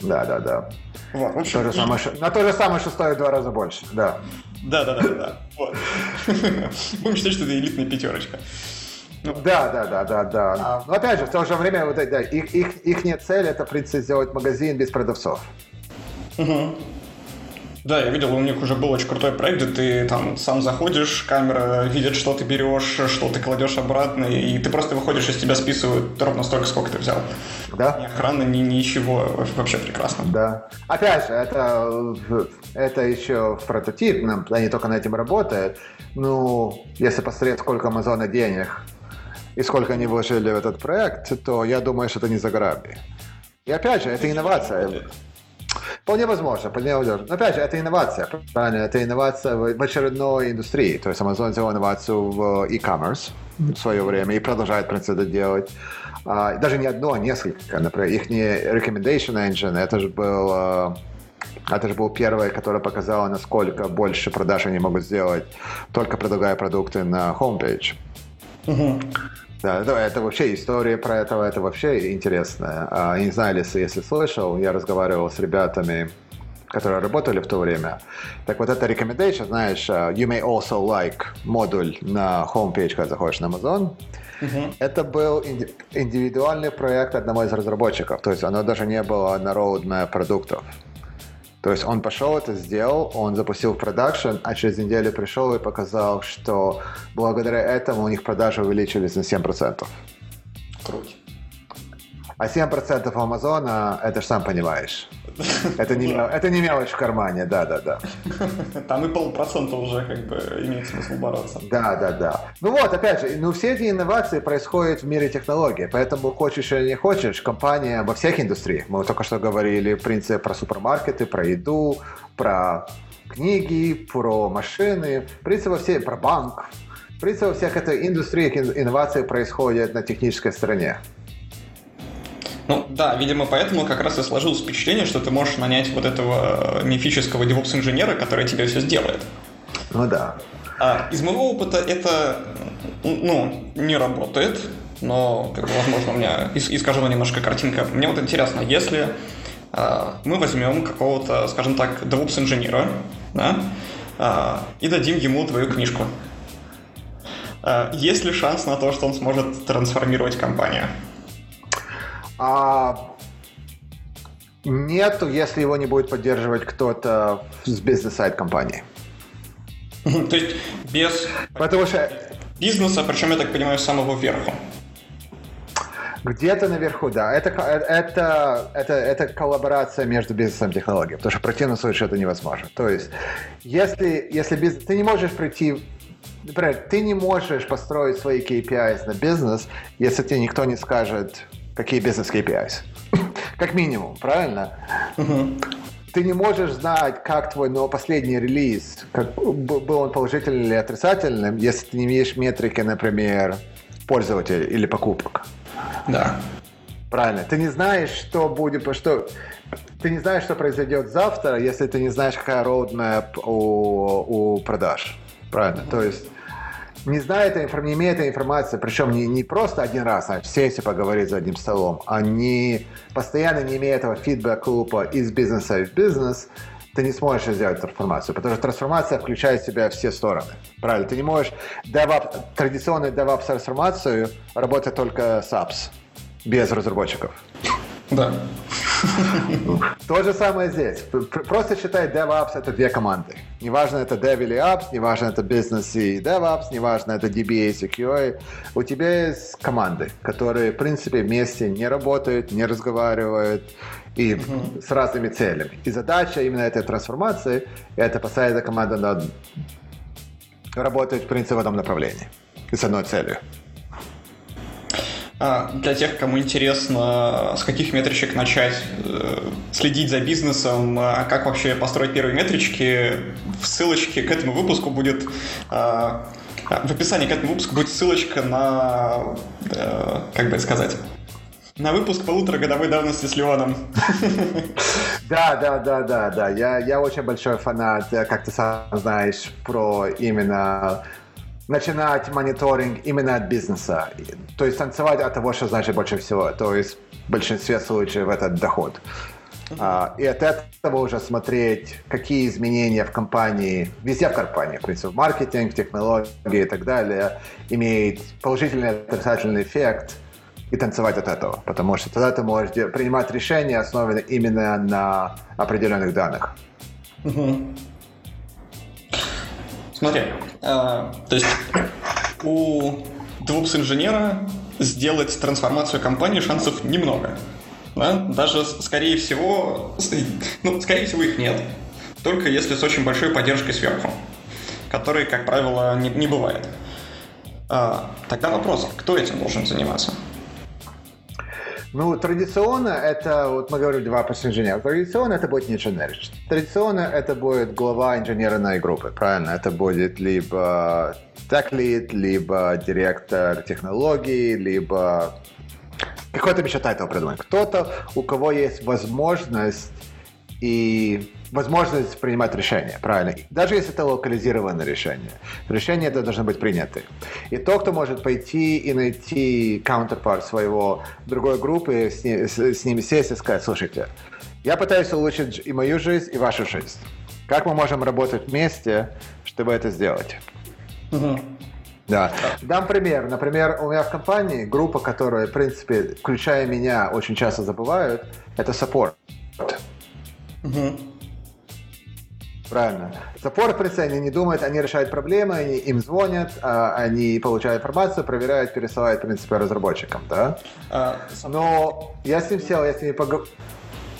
[0.00, 0.70] Да, да, да.
[1.12, 3.84] Вот, общем, то же самое, на то же самое, что стоит в два раза больше,
[3.92, 4.18] да.
[4.64, 5.36] Да, да, да, да, да.
[5.58, 5.76] Вот.
[6.26, 8.38] Будем считать, что это элитная пятерочка.
[9.24, 9.34] Ну.
[9.44, 10.54] Да, да, да, да, да.
[10.54, 10.84] А...
[10.86, 13.68] Но опять же, в то же время вот, да, их, их, их цель это, в
[13.68, 15.40] принципе, сделать магазин без продавцов.
[16.38, 16.76] Угу.
[17.84, 21.24] Да, я видел, у них уже был очень крутой проект, где ты там сам заходишь,
[21.28, 25.56] камера видит, что ты берешь, что ты кладешь обратно, и ты просто выходишь, из тебя
[25.56, 27.18] списывают ровно столько, сколько ты взял.
[27.76, 27.98] Да.
[28.00, 30.24] Ни охраны, ни ничего, вообще прекрасно.
[30.26, 30.68] Да.
[30.86, 32.14] Опять же, это,
[32.74, 35.78] это еще прототипном, они только на этим работают.
[36.14, 38.82] Ну, если посмотреть, сколько Амазона денег
[39.56, 42.96] и сколько они вложили в этот проект, то я думаю, что это не за грабли.
[43.66, 45.02] И опять же, это инновация.
[46.02, 47.26] Вполне возможно, вполне возможно.
[47.28, 48.84] Но опять же, это инновация, правильно?
[48.84, 50.98] Это инновация в очередной индустрии.
[50.98, 55.26] То есть Amazon сделал инновацию в e-commerce в свое время и продолжает, в принципе, это
[55.26, 55.70] делать.
[56.24, 57.78] А, даже не одно, а несколько.
[57.78, 60.96] Например, их recommendation engine, это же был а,
[61.70, 65.44] это же был первый, который показал, насколько больше продаж они могут сделать,
[65.92, 67.94] только предлагая продукты на homepage.
[68.66, 69.02] Uh-huh.
[69.62, 72.88] Да, это, это вообще история про этого, это вообще интересная.
[72.90, 76.10] А, не знаю, если, если слышал, я разговаривал с ребятами,
[76.66, 78.00] которые работали в то время.
[78.44, 83.40] Так вот, это recommendation, знаешь, uh, you may also like модуль на homepage, когда заходишь
[83.40, 83.94] на Amazon.
[84.40, 84.74] Uh-huh.
[84.80, 85.44] Это был
[85.92, 90.64] индивидуальный проект одного из разработчиков, то есть оно даже не было на roadmap продуктов.
[91.62, 95.60] То есть он пошел это сделал, он запустил в продакшн, а через неделю пришел и
[95.60, 96.82] показал, что
[97.14, 99.86] благодаря этому у них продажи увеличились на 7%.
[100.84, 101.08] Круто.
[102.36, 105.08] А 7% Амазона, это же сам понимаешь.
[105.78, 107.98] Это не, это не мелочь в кармане, да-да-да.
[108.88, 111.60] Там и полпроцента уже как бы имеет смысл бороться.
[111.70, 112.40] Да, да, да.
[112.60, 116.88] Ну вот, опять же, ну все эти инновации происходят в мире технологий, поэтому хочешь или
[116.88, 118.88] не хочешь, компания во всех индустриях.
[118.88, 121.98] Мы только что говорили, в принципе, про супермаркеты, про еду,
[122.36, 122.86] про
[123.28, 126.64] книги, про машины, в принципе, во все, про банк.
[127.16, 130.98] В принципе, во всех этих индустриях ин- инновации происходят на технической стороне.
[132.72, 136.80] Ну да, видимо, поэтому как раз и сложилось впечатление, что ты можешь нанять вот этого
[136.80, 139.20] э, мифического DevOps-инженера, который тебе все сделает.
[139.90, 140.36] Ну да.
[140.80, 142.38] А из моего опыта это,
[143.04, 144.58] ну, не работает,
[145.02, 147.86] но, как бы, возможно, у меня ис- искажена немножко картинка.
[147.92, 149.08] Мне вот интересно, если
[149.72, 152.88] а, мы возьмем какого-то, скажем так, DevOps-инженера,
[153.34, 153.56] да,
[154.18, 156.04] а, и дадим ему твою книжку,
[157.92, 160.88] есть ли шанс на то, что он сможет трансформировать компанию?
[162.44, 163.14] А
[164.64, 168.82] нету, если его не будет поддерживать кто-то с бизнес-сайт компании.
[170.04, 170.56] То есть
[170.92, 172.10] без Потому что
[172.58, 174.52] бизнеса, причем, я так понимаю, с самого верху.
[176.24, 177.32] Где-то наверху, да.
[177.32, 182.08] Это, ко- это, это, это коллаборация между бизнесом и технологией, потому что в противном случае
[182.08, 182.68] это невозможно.
[182.74, 183.10] То есть,
[183.62, 184.84] если, если бизнес...
[184.84, 185.80] Ты не можешь прийти...
[186.42, 189.68] Например, ты не можешь построить свои KPIs на бизнес,
[190.00, 192.82] если тебе никто не скажет, какие бизнес KPIs.
[193.56, 194.78] Как минимум, правильно?
[196.12, 201.56] Ты не можешь знать, как твой но последний релиз, как, был он положительным или отрицательным,
[201.56, 203.56] если ты не имеешь метрики, например,
[204.06, 205.46] пользователей или покупок.
[206.08, 206.38] Да.
[207.10, 207.44] Правильно.
[207.48, 209.26] Ты не знаешь, что будет, что
[210.02, 215.18] ты не знаешь, что произойдет завтра, если ты не знаешь, какая roadmap у, у продаж.
[215.50, 215.82] Правильно.
[215.90, 216.26] То есть
[217.06, 220.82] не информации, не имея этой информации, причем не, не просто один раз, а сесть и
[220.82, 226.48] поговорить за одним столом, не постоянно не имея этого фидбэк-лупа из бизнеса в бизнес,
[226.94, 230.52] ты не сможешь сделать трансформацию, потому что трансформация включает в себя все стороны.
[230.80, 231.52] Правильно, ты не можешь
[231.86, 235.90] DevOps, традиционную DevOps трансформацию работать только с apps,
[236.44, 237.32] без разработчиков.
[238.10, 238.32] Да.
[240.06, 241.00] То же самое здесь.
[241.48, 243.36] Просто считай DevOps это две команды.
[243.60, 248.40] Неважно это Dev или Apps, неважно это бизнес и DevOps, неважно это DBA и QA.
[248.74, 253.62] У тебя есть команды, которые в принципе вместе не работают, не разговаривают
[254.16, 254.40] и
[254.80, 255.78] с разными целями.
[255.84, 259.22] И задача именно этой трансформации это поставить команду на
[260.74, 262.28] работать в принципе в одном направлении
[262.70, 263.38] и с одной целью.
[265.44, 269.38] А, Для тех, кому интересно, с каких метричек начать э,
[269.72, 273.14] следить за бизнесом, а как вообще построить первые метрички,
[273.60, 275.24] в ссылочке к этому выпуску будет
[275.68, 276.28] а,
[276.84, 279.34] в описании к этому выпуску будет ссылочка на,
[279.74, 280.96] э, как бы сказать,
[281.76, 283.74] на выпуск полуторагодовой давности с Леоном.
[285.28, 286.50] Да, да, да, да, да.
[286.50, 291.04] Я, я очень большой фанат, э, как ты сам знаешь, про именно
[291.68, 294.10] начинать мониторинг именно от бизнеса.
[294.56, 296.50] То есть танцевать от того, что значит больше всего.
[296.52, 296.98] То есть
[297.28, 299.00] в большинстве случаев это доход.
[299.78, 305.08] А, и от этого уже смотреть, какие изменения в компании, везде в компании, в принципе,
[305.08, 310.16] в маркетинг, технологии и так далее, имеет положительный отрицательный эффект,
[310.72, 311.62] и танцевать от этого.
[311.64, 316.56] Потому что тогда ты можешь принимать решения, основанные именно на определенных данных.
[320.02, 320.22] Смотри,
[320.62, 321.46] а, то есть
[322.42, 323.04] у
[323.46, 324.48] DevOps-инженера
[324.80, 327.38] сделать трансформацию компании шансов немного.
[327.94, 328.14] Да?
[328.14, 329.96] Даже, скорее всего,
[330.64, 331.62] ну, скорее всего, их нет.
[332.24, 334.10] Только если с очень большой поддержкой сверху,
[334.90, 336.66] которой, как правило, не, не бывает.
[337.68, 340.12] А, тогда вопрос, кто этим должен заниматься?
[341.94, 346.16] Ну, традиционно это, вот мы говорили два инженера, традиционно это будет не инженер.
[346.48, 349.50] Традиционно это будет глава инженерной группы, правильно?
[349.50, 351.14] Это будет либо
[351.50, 355.34] lead, либо директор технологий, либо
[356.32, 357.38] какой-то еще title придумать.
[357.40, 359.92] Кто-то, у кого есть возможность
[360.62, 363.34] и возможность принимать решения, правильно?
[363.50, 365.30] Даже если это локализированное решение,
[365.68, 367.02] решения это должны быть приняты.
[367.50, 372.84] И тот, кто может пойти и найти counterpart своего другой группы, с, ни- с- с
[372.84, 374.08] ними сесть и сказать, слушайте,
[374.64, 376.98] я пытаюсь улучшить и мою жизнь, и вашу жизнь.
[377.46, 379.10] Как мы можем работать вместе,
[379.44, 380.36] чтобы это сделать?
[382.08, 382.32] Да.
[382.62, 383.28] Дам пример.
[383.28, 388.24] Например, у меня в компании группа, которая, в принципе, включая меня, очень часто забывают,
[388.56, 389.12] это support.
[392.72, 393.12] Правильно.
[393.76, 398.72] Принципе, они не думают, они решают проблемы, они им звонят, а, они получают информацию, проверяют,
[398.72, 400.58] пересылают, в принципе, разработчикам, да?
[400.88, 403.46] А, Но я с ним сел, я с ним поговорил.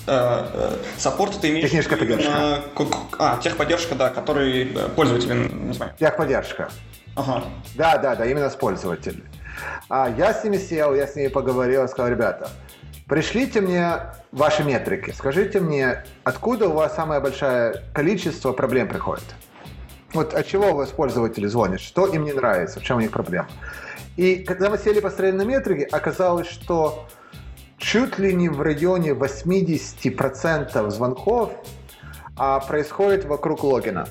[0.06, 2.60] Э, э, саппорт ты имеешь Техническая поддержка.
[3.18, 5.92] А, техподдержка, да, который э, пользователь, не знаю.
[5.98, 6.68] Техподдержка.
[7.14, 7.44] Ага.
[7.76, 9.24] Да, да, да, именно с пользователями.
[9.88, 12.50] А я с ними сел, я с ними поговорил, сказал, ребята,
[13.12, 13.98] пришлите мне
[14.32, 19.26] ваши метрики, скажите мне, откуда у вас самое большое количество проблем приходит?
[20.14, 23.10] Вот от чего у вас пользователи звонят, что им не нравится, в чем у них
[23.10, 23.48] проблема?
[24.16, 27.06] И когда мы сели посмотрели на метрики, оказалось, что
[27.76, 31.52] чуть ли не в районе 80% звонков
[32.38, 34.08] а, происходит вокруг логина.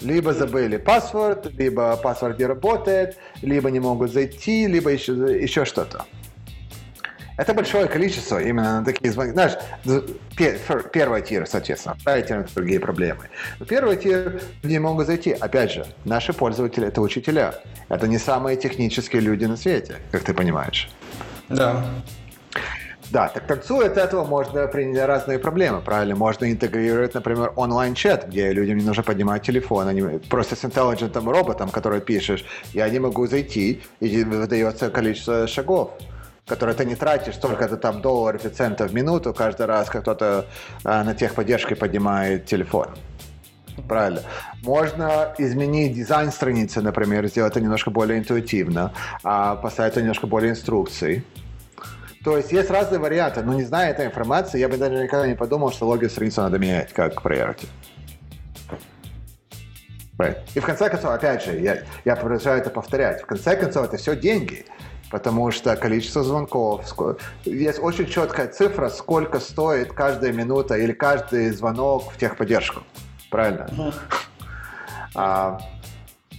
[0.00, 6.06] Либо забыли паспорт, либо паспорт не работает, либо не могут зайти, либо еще, еще что-то.
[7.36, 9.32] Это большое количество именно на такие звонки.
[9.32, 9.52] Знаешь,
[10.92, 13.28] первый тир, соответственно, второй тир– другие проблемы.
[13.58, 15.32] Но первый тир не могут зайти.
[15.32, 17.54] Опять же, наши пользователи– это учителя.
[17.88, 20.90] Это не самые технические люди на свете, как ты понимаешь.
[21.48, 21.84] Да.
[23.10, 26.16] Да, так концу от этого можно принять разные проблемы, правильно?
[26.16, 31.68] Можно интегрировать, например, онлайн-чат, где людям не нужно поднимать телефон, они просто с интеллигентным роботом,
[31.68, 35.90] который пишешь, я не могу зайти, и выдается количество шагов
[36.52, 40.44] которые ты не тратишь столько-то там долларов и центов в минуту каждый раз, как кто-то
[40.84, 42.88] а, на техподдержке поднимает телефон.
[43.88, 44.20] Правильно.
[44.62, 48.92] Можно изменить дизайн страницы, например, сделать это немножко более интуитивно,
[49.24, 51.24] а поставить немножко более инструкций.
[52.22, 55.34] То есть есть разные варианты, но не зная этой информации, я бы даже никогда не
[55.34, 57.66] подумал, что логику страницы надо менять как priority.
[60.18, 60.36] Right.
[60.54, 63.96] И в конце концов, опять же, я, я продолжаю это повторять, в конце концов это
[63.96, 64.66] все деньги,
[65.12, 66.86] потому что количество звонков,
[67.44, 72.80] есть очень четкая цифра, сколько стоит каждая минута или каждый звонок в техподдержку.
[73.30, 73.92] Правильно?
[75.14, 75.60] А,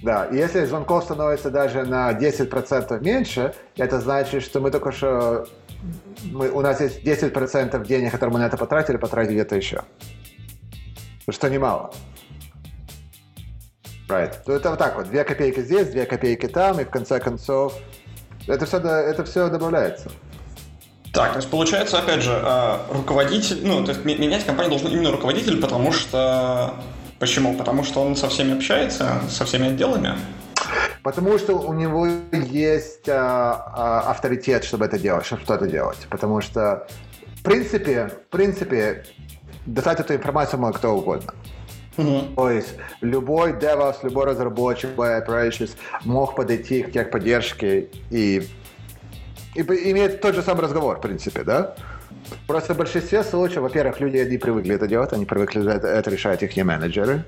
[0.02, 5.48] да, и если звонков становится даже на 10% меньше, это значит, что мы только что...
[6.24, 9.84] Мы, у нас есть 10% денег, которые мы на это потратили, потратить где-то еще.
[11.30, 11.94] Что немало.
[14.08, 14.34] Right.
[14.44, 15.10] То это вот так вот.
[15.10, 17.80] Две копейки здесь, две копейки там, и в конце концов
[18.48, 20.12] это все, это все добавляется.
[21.14, 24.92] Так, то есть получается, опять же, а, руководитель, ну, то есть ме- менять компанию должен
[24.92, 26.74] именно руководитель, потому что...
[27.20, 27.56] Почему?
[27.56, 30.16] Потому что он со всеми общается, со всеми отделами.
[31.04, 36.08] Потому что у него есть а, а, авторитет, чтобы это делать, чтобы что-то делать.
[36.10, 36.88] Потому что,
[37.38, 39.06] в принципе, в принципе,
[39.66, 41.34] достать эту информацию может кто угодно.
[41.96, 45.72] То есть любой DevOps, любой разработчик, любой operations
[46.04, 48.48] мог подойти к техподдержке и,
[49.56, 51.76] и иметь тот же самый разговор, в принципе, да?
[52.48, 56.42] Просто в большинстве случаев, во-первых, люди не привыкли это делать, они привыкли это, это решать
[56.42, 57.26] их менеджеры.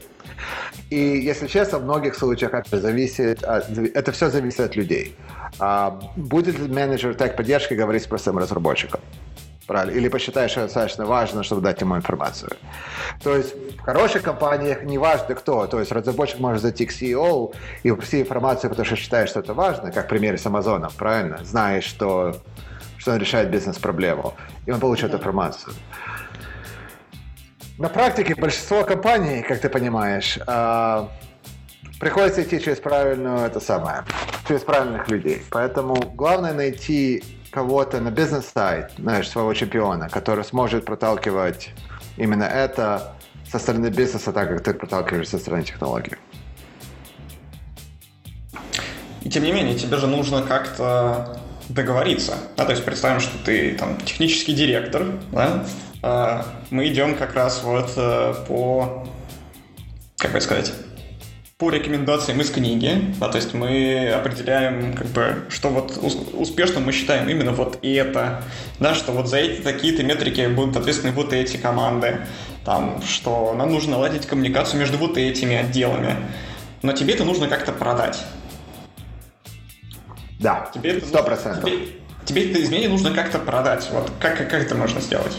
[0.90, 5.16] И, если честно, в многих случаях это зависит от, это все зависит от людей.
[5.60, 9.02] А будет ли менеджер так поддержки говорить с простым разработчиком?
[9.68, 9.98] Правильно?
[9.98, 12.52] Или посчитаешь, что достаточно важно, чтобы дать ему информацию.
[13.24, 15.66] То есть в хороших компаниях не важно кто.
[15.66, 17.54] То есть разработчик может зайти к CEO
[17.84, 21.40] и попросить информацию, потому что считает, что это важно, как в примере с Амазоном, правильно?
[21.44, 22.38] Знаешь, что,
[22.98, 24.36] что он решает бизнес-проблему.
[24.68, 25.74] И он получит эту информацию.
[27.78, 31.10] На практике большинство компаний, как ты понимаешь, а,
[32.00, 34.04] приходится идти через правильную, это самое,
[34.48, 35.44] через правильных людей.
[35.50, 37.22] Поэтому главное найти
[37.56, 41.70] кого-то на бизнес-сайт, знаешь, своего чемпиона, который сможет проталкивать
[42.18, 43.14] именно это
[43.50, 46.18] со стороны бизнеса, так как ты проталкиваешь со стороны технологий.
[49.22, 51.40] И тем не менее, тебе же нужно как-то
[51.70, 52.34] договориться.
[52.58, 55.66] Да, то есть представим, что ты там технический директор, да?
[56.02, 59.08] А мы идем как раз вот э, по,
[60.18, 60.74] как бы сказать,
[61.58, 66.82] по рекомендациям из книги, да, то есть мы определяем, как бы, что вот ус- успешно
[66.82, 68.44] мы считаем именно вот это,
[68.82, 72.28] да, что вот за эти такие-то метрики будут ответственны вот эти команды,
[72.66, 76.18] там, что нам нужно наладить коммуникацию между вот этими отделами,
[76.82, 78.22] но тебе это нужно как-то продать.
[80.42, 81.64] Да, Тебе это сто нужно- процентов.
[81.64, 81.88] Тебе,
[82.26, 83.88] тебе это изменение нужно как-то продать.
[83.94, 85.32] Вот как, как это можно сделать?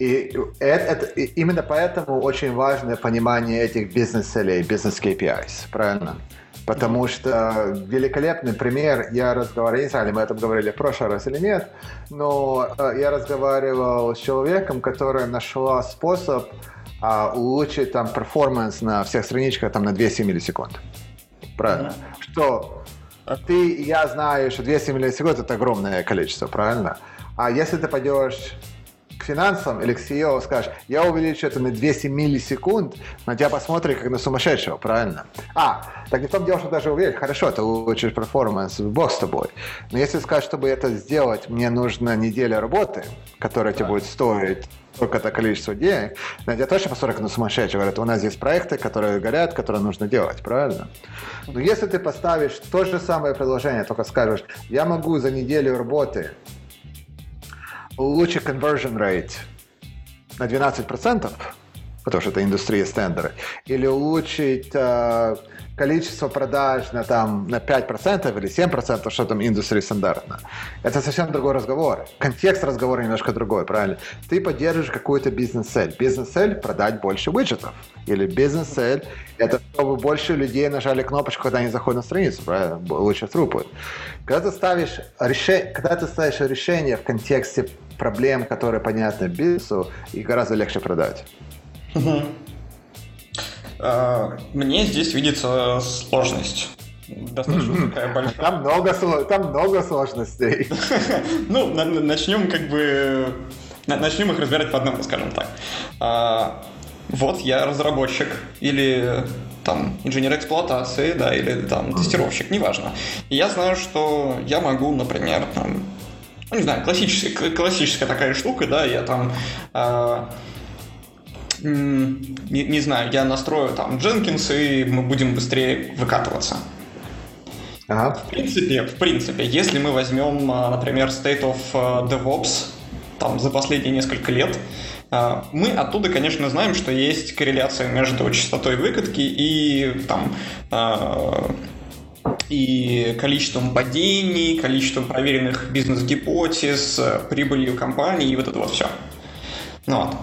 [0.00, 6.16] И это, это- именно поэтому очень важно понимание этих бизнес-целей, бизнес-KPIs, правильно?
[6.64, 11.38] Потому что великолепный пример, я разговаривал, не знаю, мы это говорили в прошлый раз или
[11.38, 11.68] нет,
[12.08, 16.48] но э, я разговаривал с человеком, который нашла способ
[17.02, 20.80] а, улучшить там перформанс на всех страничках там на 200 миллисекунд.
[21.58, 21.92] Правильно?
[22.20, 22.84] Что
[23.46, 26.96] ты и я знаю, что 200 миллисекунд это огромное количество, правильно?
[27.36, 28.54] А если ты пойдешь
[29.20, 32.96] к финансам или к CEO скажешь, я увеличу это на 200 миллисекунд,
[33.26, 35.26] на тебя посмотрят как на сумасшедшего, правильно?
[35.54, 39.18] А, так не в том дело, что даже увеличить, хорошо, ты улучшишь перформанс, бог с
[39.18, 39.48] тобой.
[39.92, 43.04] Но если скажешь, чтобы это сделать, мне нужна неделя работы,
[43.38, 46.16] которая тебе будет стоить столько-то количество денег,
[46.46, 47.82] на тебя точно посмотрят на сумасшедшего.
[47.82, 50.88] Говорят, у нас есть проекты, которые горят, которые нужно делать, правильно?
[51.46, 56.30] Но если ты поставишь то же самое предложение, только скажешь, я могу за неделю работы
[58.00, 59.32] улучшить conversion rate
[60.38, 61.32] на 12%,
[62.04, 63.32] потому что это индустрия стендеры,
[63.66, 65.36] или улучшить э,
[65.76, 70.40] количество продаж на, там, на 5% или 7%, что там индустрия стандартно.
[70.82, 72.06] Это совсем другой разговор.
[72.18, 73.98] Контекст разговора немножко другой, правильно?
[74.28, 75.94] Ты поддерживаешь какую-то бизнес-цель.
[75.98, 77.72] Бизнес-цель– продать больше виджетов.
[78.06, 79.04] Или бизнес-цель–
[79.38, 82.80] это чтобы больше людей нажали кнопочку, когда они заходят на страницу, правильно?
[82.88, 83.66] Лучше throughput.
[84.26, 87.68] Когда ты ставишь, решение, когда ты ставишь решение в контексте
[88.00, 91.24] проблем, которые понятны бизнесу, и гораздо легче продать.
[93.78, 96.68] А, мне здесь видится сложность.
[97.08, 98.34] Достаточно такая большая.
[98.34, 100.68] Там много, там много сложностей.
[101.48, 103.32] Ну, начнем как бы...
[103.86, 105.48] Начнем их разбирать по одному, скажем так.
[105.98, 106.62] А,
[107.08, 108.28] вот я разработчик
[108.60, 109.24] или
[109.64, 112.92] там инженер эксплуатации, да, или там тестировщик, неважно.
[113.28, 115.82] И я знаю, что я могу, например, там,
[116.50, 119.32] ну, не знаю, классическая, классическая такая штука, да, я там
[119.72, 120.26] э,
[121.62, 126.56] не, не знаю, я настрою там Jenkins, и мы будем быстрее выкатываться.
[127.86, 128.14] Ага.
[128.14, 132.66] В принципе, в принципе, если мы возьмем, а, например, State of а, DevOps
[133.18, 134.58] там, за последние несколько лет,
[135.52, 140.36] мы оттуда, конечно, знаем, что есть корреляция между частотой выкатки и там
[142.48, 148.88] и количеством падений, количеством проверенных бизнес-гипотез, прибылью компании и вот это вот все.
[149.86, 150.16] Ну, вот.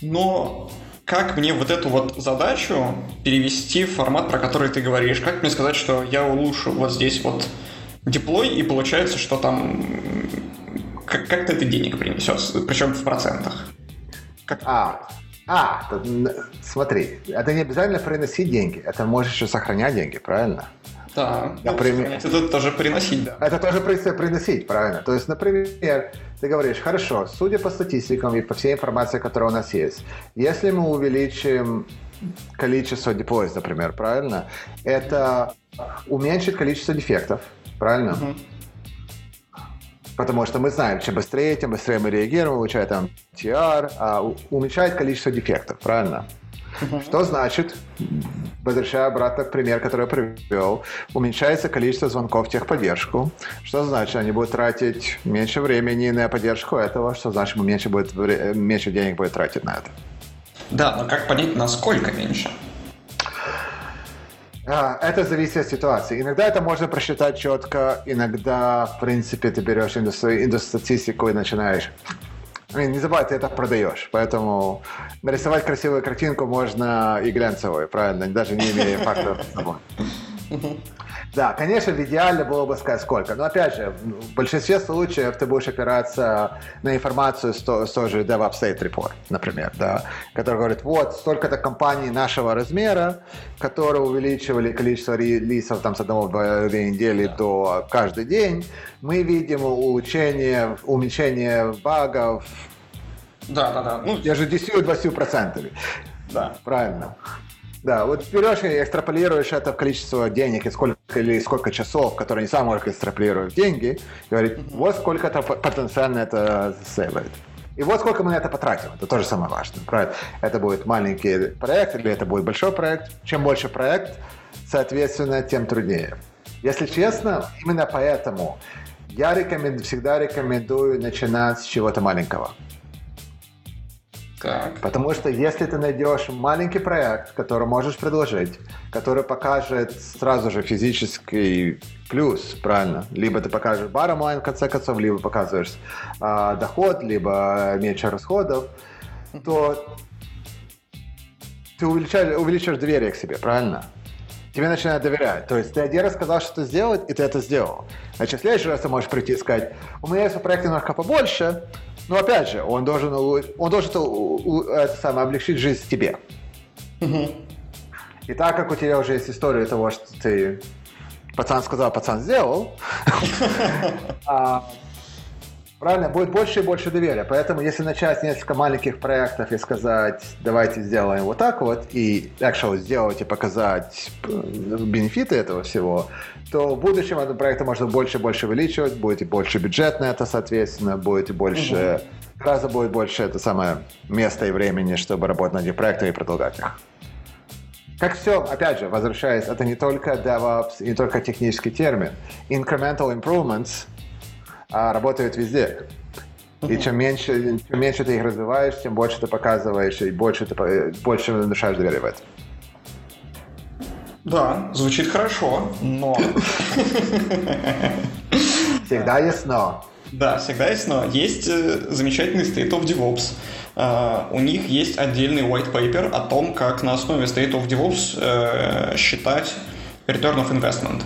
[0.00, 0.70] Но
[1.04, 5.20] как мне вот эту вот задачу перевести в формат, про который ты говоришь?
[5.20, 7.46] Как мне сказать, что я улучшу вот здесь вот
[8.04, 9.84] деплой, и получается, что там
[11.06, 13.70] как-то это денег принесет, причем в процентах?
[14.44, 14.60] Как...
[14.64, 15.08] А,
[15.46, 15.90] а,
[16.62, 20.68] смотри, это не обязательно приносить деньги, это можешь еще сохранять деньги, правильно?
[21.18, 23.36] Да, например, это тоже приносить, да.
[23.40, 25.02] Это тоже приносить, правильно.
[25.02, 29.52] То есть, например, ты говоришь, хорошо, судя по статистикам и по всей информации, которая у
[29.52, 30.04] нас есть,
[30.36, 31.86] если мы увеличим
[32.52, 34.48] количество деплоев, например, правильно,
[34.84, 35.54] это
[36.06, 37.40] уменьшит количество дефектов,
[37.78, 38.10] правильно?
[38.10, 38.36] Uh-huh.
[40.16, 44.94] Потому что мы знаем, чем быстрее, тем быстрее мы реагируем, улучшает там TR, а уменьшает
[44.94, 46.26] количество дефектов, правильно?
[47.02, 47.74] Что значит,
[48.62, 53.30] возвращая обратно к примеру, который я привел, уменьшается количество звонков в техподдержку.
[53.64, 58.14] Что значит, они будут тратить меньше времени на поддержку этого, что значит, меньше, будет,
[58.54, 59.90] меньше денег будет тратить на это.
[60.70, 62.50] Да, но как понять, насколько меньше?
[64.66, 66.20] А, это зависит от ситуации.
[66.20, 71.90] Иногда это можно просчитать четко, иногда, в принципе, ты берешь индустатистику и начинаешь
[72.74, 74.82] не забывай, ты это продаешь, поэтому
[75.22, 79.76] нарисовать красивую картинку можно и глянцевую, правильно, даже не имея фактов с собой.
[81.34, 83.34] Да, конечно, в идеале было бы сказать сколько.
[83.34, 88.08] Но опять же, в большинстве случаев ты будешь опираться на информацию с, то, с той
[88.08, 93.20] же DevOps State Report, например, да, который говорит, вот столько-то компаний нашего размера,
[93.58, 98.66] которые увеличивали количество релизов там с одного в две недели до каждый день,
[99.02, 102.44] мы видим улучшение, уменьшение багов.
[103.48, 103.98] Да, да, да.
[104.04, 105.70] Ну, даже 10-20%.
[106.32, 106.56] Да.
[106.64, 107.16] Правильно.
[107.88, 112.42] Да, вот берешь и экстраполируешь это в количество денег и сколько или сколько часов, которые
[112.42, 117.30] не сам можешь экстраполировать деньги, говорит, вот сколько это потенциально это сейвает.
[117.76, 118.90] И вот сколько мы на это потратим.
[118.94, 119.82] Это тоже самое важное.
[119.86, 120.12] Правильно?
[120.42, 123.10] Это будет маленький проект или это будет большой проект.
[123.24, 124.18] Чем больше проект,
[124.66, 126.18] соответственно, тем труднее.
[126.62, 128.58] Если честно, именно поэтому
[129.08, 132.50] я рекоменду, всегда рекомендую начинать с чего-то маленького.
[134.40, 134.78] Так.
[134.80, 138.58] Потому что если ты найдешь маленький проект, который можешь предложить,
[138.92, 143.04] который покажет сразу же физический плюс, правильно?
[143.10, 145.72] Либо ты покажешь bottom line в конце концов, либо показываешь
[146.20, 148.68] э, доход, либо меньше расходов,
[149.44, 149.96] то
[151.78, 153.84] ты увеличаешь, увеличиваешь доверие к себе, правильно?
[154.54, 155.46] Тебе начинают доверять.
[155.46, 157.86] То есть ты один раз сказал, что сделать, и ты это сделал.
[158.16, 161.64] Значит, в следующий раз ты можешь прийти и сказать, у меня есть проект немножко побольше,
[162.08, 163.90] но опять же, он должен, он должен
[164.70, 166.16] это самое, облегчить жизнь тебе.
[167.00, 170.60] И так как у тебя уже есть история того, что ты
[171.34, 172.76] пацан сказал, пацан сделал,
[174.26, 174.68] а,
[175.78, 177.22] Правильно, будет больше и больше доверия.
[177.22, 182.78] Поэтому, если начать несколько маленьких проектов и сказать, давайте сделаем вот так вот, и actually
[182.78, 184.28] сделать и показать э,
[184.80, 186.08] бенефиты этого всего,
[186.50, 190.10] то в будущем этот проект можно больше и больше увеличивать, будет и больше бюджет на
[190.10, 192.44] это, соответственно, будет и больше, угу.
[192.44, 193.78] раза будет больше это самое
[194.08, 196.78] место и времени, чтобы работать над этими проектами и продолжать их.
[197.98, 202.12] Как все, опять же, возвращаясь, это не только DevOps, не только технический термин.
[202.48, 203.86] Incremental improvements–
[204.70, 205.86] а работают везде.
[206.68, 210.92] И чем меньше, чем меньше ты их развиваешь, тем больше ты показываешь, и больше ты
[211.02, 212.18] больше внушаешь доверие в это.
[214.30, 216.14] Да, звучит хорошо, но...
[218.84, 219.84] Всегда есть но.
[220.12, 221.04] Да, всегда есть но.
[221.06, 223.32] Есть э, замечательный State of DevOps.
[223.74, 228.18] Uh, у них есть отдельный white paper о том, как на основе State of DevOps
[228.18, 229.54] uh, считать
[230.08, 231.02] return of investment.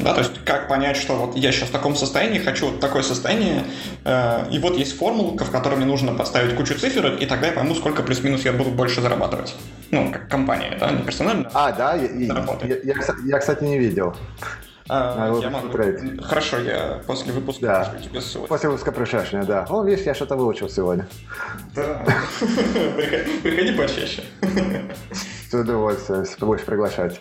[0.00, 3.02] Да, то есть как понять, что вот я сейчас в таком состоянии, хочу вот такое
[3.02, 3.64] состояние,
[4.04, 7.52] э, и вот есть формулка, в которой мне нужно подставить кучу цифр, и тогда я
[7.52, 9.54] пойму, сколько плюс-минус я буду больше зарабатывать.
[9.90, 11.50] Ну, как компания, да, не персонально.
[11.52, 12.44] А, да, я, я,
[12.84, 12.94] я,
[13.26, 14.14] я, кстати, не видел.
[14.92, 15.68] А, я могу...
[16.22, 17.84] Хорошо, я после выпуска да.
[17.84, 18.48] пришлю тебе ссылку.
[18.48, 19.64] После выпуска пришлешь мне, да.
[19.68, 21.06] О, видишь, я что-то выучил сегодня.
[21.76, 22.04] Да.
[23.42, 24.24] Приходи почаще.
[25.48, 27.20] С удовольствием, будешь приглашать.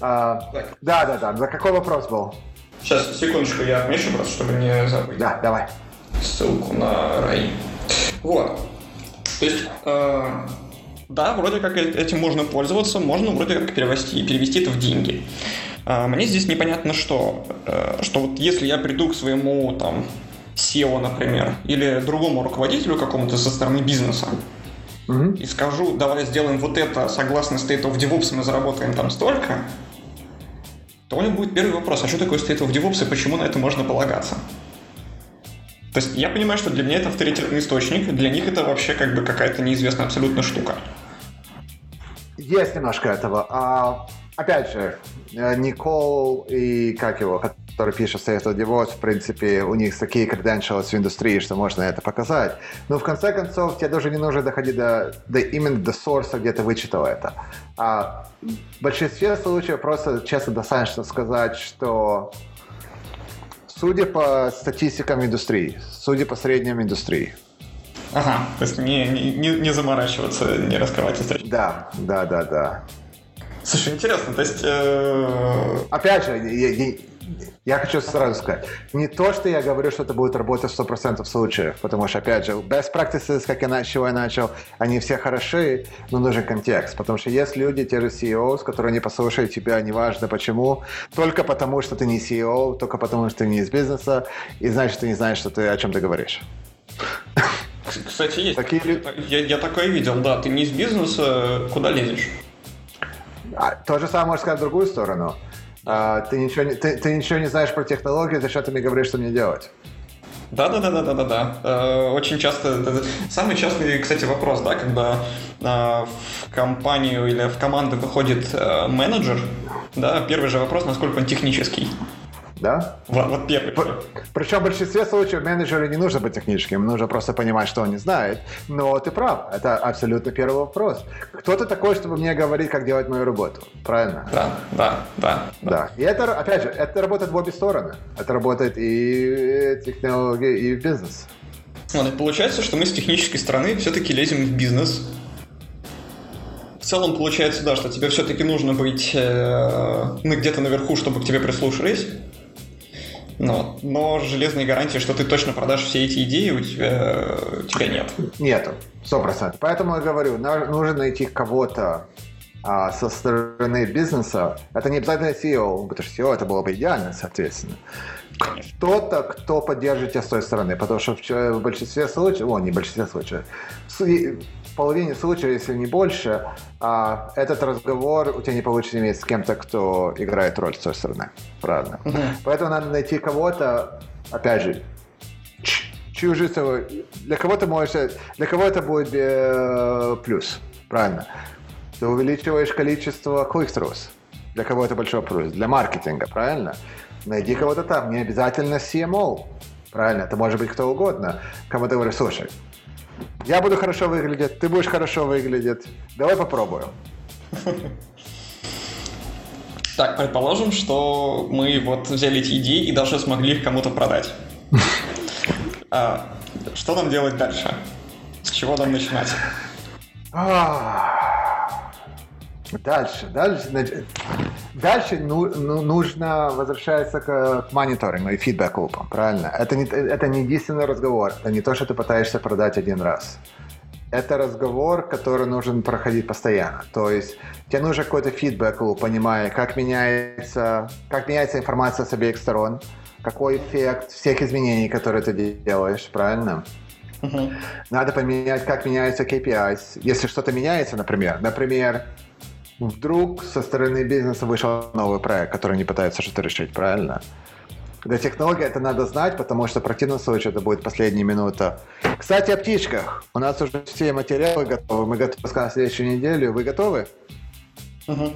[0.00, 1.36] А, да, да, да.
[1.36, 2.34] За какой вопрос был?
[2.82, 5.18] Сейчас, секундочку, я отмечу просто, чтобы не забыть.
[5.18, 5.66] Да, давай.
[6.22, 7.50] Ссылку на рай.
[8.22, 8.58] Вот.
[9.38, 10.46] То есть, э,
[11.08, 15.22] да, вроде как э, этим можно пользоваться, можно вроде как перевести, перевести это в деньги.
[15.86, 17.46] Э, мне здесь непонятно что.
[17.66, 20.06] Э, что вот если я приду к своему там
[20.56, 24.28] SEO, например, или другому руководителю какому-то со стороны бизнеса,
[25.08, 25.32] угу.
[25.32, 29.64] и скажу, давай сделаем вот это, согласно State of DevOps мы заработаем там столько,
[31.10, 33.42] то у него будет первый вопрос, а что такое State of DevOps и почему на
[33.42, 34.36] это можно полагаться?
[35.92, 39.16] То есть я понимаю, что для меня это авторитетный источник, для них это вообще как
[39.16, 40.76] бы какая-то неизвестная абсолютно штука.
[42.38, 43.44] Есть немножко этого.
[43.50, 44.06] А,
[44.36, 44.98] опять же,
[45.32, 47.40] э, Никол и как его,
[47.80, 51.82] который пишет State of DevOps, в принципе, у них такие credentials в индустрии, что можно
[51.82, 52.56] это показать.
[52.90, 56.52] Но в конце концов, тебе даже не нужно доходить до, до именно до сорса, где
[56.52, 57.32] ты вычитал это.
[57.78, 62.32] А в большинстве случаев просто честно достаточно сказать, что
[63.66, 67.34] судя по статистикам индустрии, судя по средним индустрии,
[68.12, 71.48] Ага, то есть не, не, не заморачиваться, не раскрывать источники.
[71.48, 72.82] Да, да, да, да.
[73.62, 74.60] Слушай, интересно, то есть...
[74.64, 75.78] Э...
[75.90, 76.94] Опять же, я, я
[77.78, 81.76] хочу сразу сказать, не то, что я говорю, что это будет работать в 100% случаев,
[81.80, 86.18] потому что, опять же, best practices, как я, чего я начал, они все хороши, но
[86.18, 90.84] нужен контекст, потому что есть люди, те же CEOs, которые не послушают тебя, неважно почему,
[91.14, 94.26] только потому, что ты не CEO, только потому, что ты не из бизнеса,
[94.60, 96.40] и значит, ты не знаешь, что ты, о чем ты говоришь.
[98.06, 98.56] Кстати, есть.
[98.56, 99.02] Такие...
[99.28, 100.40] Я, я такое видел, да.
[100.40, 102.28] Ты не из бизнеса, куда лезешь?
[103.56, 105.36] А, то же самое можно сказать в другую сторону.
[105.86, 109.08] А, ты, ничего, не, ты, ты ничего не знаешь про технологии, зачем ты мне говоришь,
[109.08, 109.70] что мне делать?
[110.50, 111.24] Да, да, да, да, да, да,
[111.62, 112.10] да.
[112.12, 113.02] Очень часто.
[113.30, 115.16] Самый частый, кстати, вопрос, да, когда
[115.60, 119.40] э, в компанию или в команду выходит э, менеджер,
[119.94, 121.88] да, первый же вопрос, насколько он технический.
[122.60, 122.96] Да?
[123.08, 123.74] Вот, вот первый.
[124.34, 127.96] Причем в большинстве случаев менеджеру не нужно быть техническим, нужно просто понимать, что он не
[127.96, 128.40] знает.
[128.68, 131.04] Но ты прав, это абсолютно первый вопрос.
[131.32, 133.62] Кто ты такой, чтобы мне говорить, как делать мою работу?
[133.84, 134.28] Правильно?
[134.32, 135.46] Да, да, да.
[135.62, 135.90] Да.
[135.96, 137.94] И это, опять же, это работает в обе стороны.
[138.18, 141.26] Это работает и технологии, и бизнес.
[141.92, 145.08] Вот, и получается, что мы с технической стороны все-таки лезем в бизнес,
[146.80, 151.24] в целом получается, да, что тебе все-таки нужно быть э, ну, где-то наверху, чтобы к
[151.24, 152.06] тебе прислушались.
[153.40, 157.86] Но, но железной гарантии, что ты точно продашь все эти идеи, у тебя, у тебя
[157.86, 158.12] нет.
[158.38, 158.72] Нету,
[159.02, 159.58] сто процентов.
[159.60, 162.06] Поэтому я говорю, нужно найти кого-то
[162.62, 164.58] а, со стороны бизнеса.
[164.74, 167.76] Это не обязательно SEO, потому что SEO это было бы идеально, соответственно.
[168.76, 172.74] Кто-то, кто поддержит тебя с той стороны, потому что в большинстве случаев, о, не в
[172.74, 173.44] большинстве случаев,
[174.80, 176.46] половине случаев, если не больше,
[176.80, 180.94] а, этот разговор у тебя не получится иметь с кем-то, кто играет роль с той
[180.94, 181.28] стороны.
[181.60, 182.00] Правильно.
[182.04, 182.28] Mm-hmm.
[182.44, 184.00] Поэтому надо найти кого-то,
[184.30, 184.82] опять же,
[186.14, 186.54] чью жизнь
[187.26, 191.26] для кого-то можешь, для кого это будет э, плюс, правильно?
[191.98, 194.08] Ты увеличиваешь количество click-throughs.
[194.54, 195.52] Для кого это большой плюс?
[195.52, 196.74] Для маркетинга, правильно?
[197.26, 199.44] Найди кого-то там, не обязательно CMO,
[199.92, 200.22] правильно?
[200.22, 201.42] Это может быть кто угодно.
[201.68, 202.48] Кому ты говоришь, слушай,
[203.44, 205.84] я буду хорошо выглядеть, ты будешь хорошо выглядеть.
[206.16, 206.88] Давай попробуем.
[209.96, 214.32] Так, предположим, что мы вот взяли эти идеи и даже смогли их кому-то продать.
[215.92, 216.36] А,
[216.76, 217.74] что нам делать дальше?
[218.44, 219.26] С чего нам начинать?
[222.70, 223.68] Дальше, дальше,
[224.80, 229.46] дальше ну, ну, нужно возвращаться к, к мониторингу и фидбэк-лупам, правильно?
[229.46, 233.38] Это не, это не единственный разговор, это не то, что ты пытаешься продать один раз.
[234.10, 236.82] Это разговор, который нужен проходить постоянно.
[236.92, 237.36] То есть
[237.68, 242.80] тебе нужен какой-то фидбэк-луп, понимая, как меняется, как меняется информация с обеих сторон,
[243.22, 246.64] какой эффект всех изменений, которые ты делаешь, правильно?
[247.22, 247.52] Uh-huh.
[247.90, 250.00] Надо поменять, как меняются KPIs.
[250.02, 252.06] Если что-то меняется, например, например,
[252.80, 257.20] вдруг со стороны бизнеса вышел новый проект, который они пытаются что-то решить, правильно?
[258.04, 261.80] Для технологии это надо знать, потому что в противном случае это будет последняя минута.
[262.18, 263.24] Кстати, о птичках.
[263.34, 265.06] У нас уже все материалы готовы.
[265.06, 266.52] Мы готовы сказать следующую неделю.
[266.52, 267.06] Вы готовы?
[268.08, 268.32] Угу.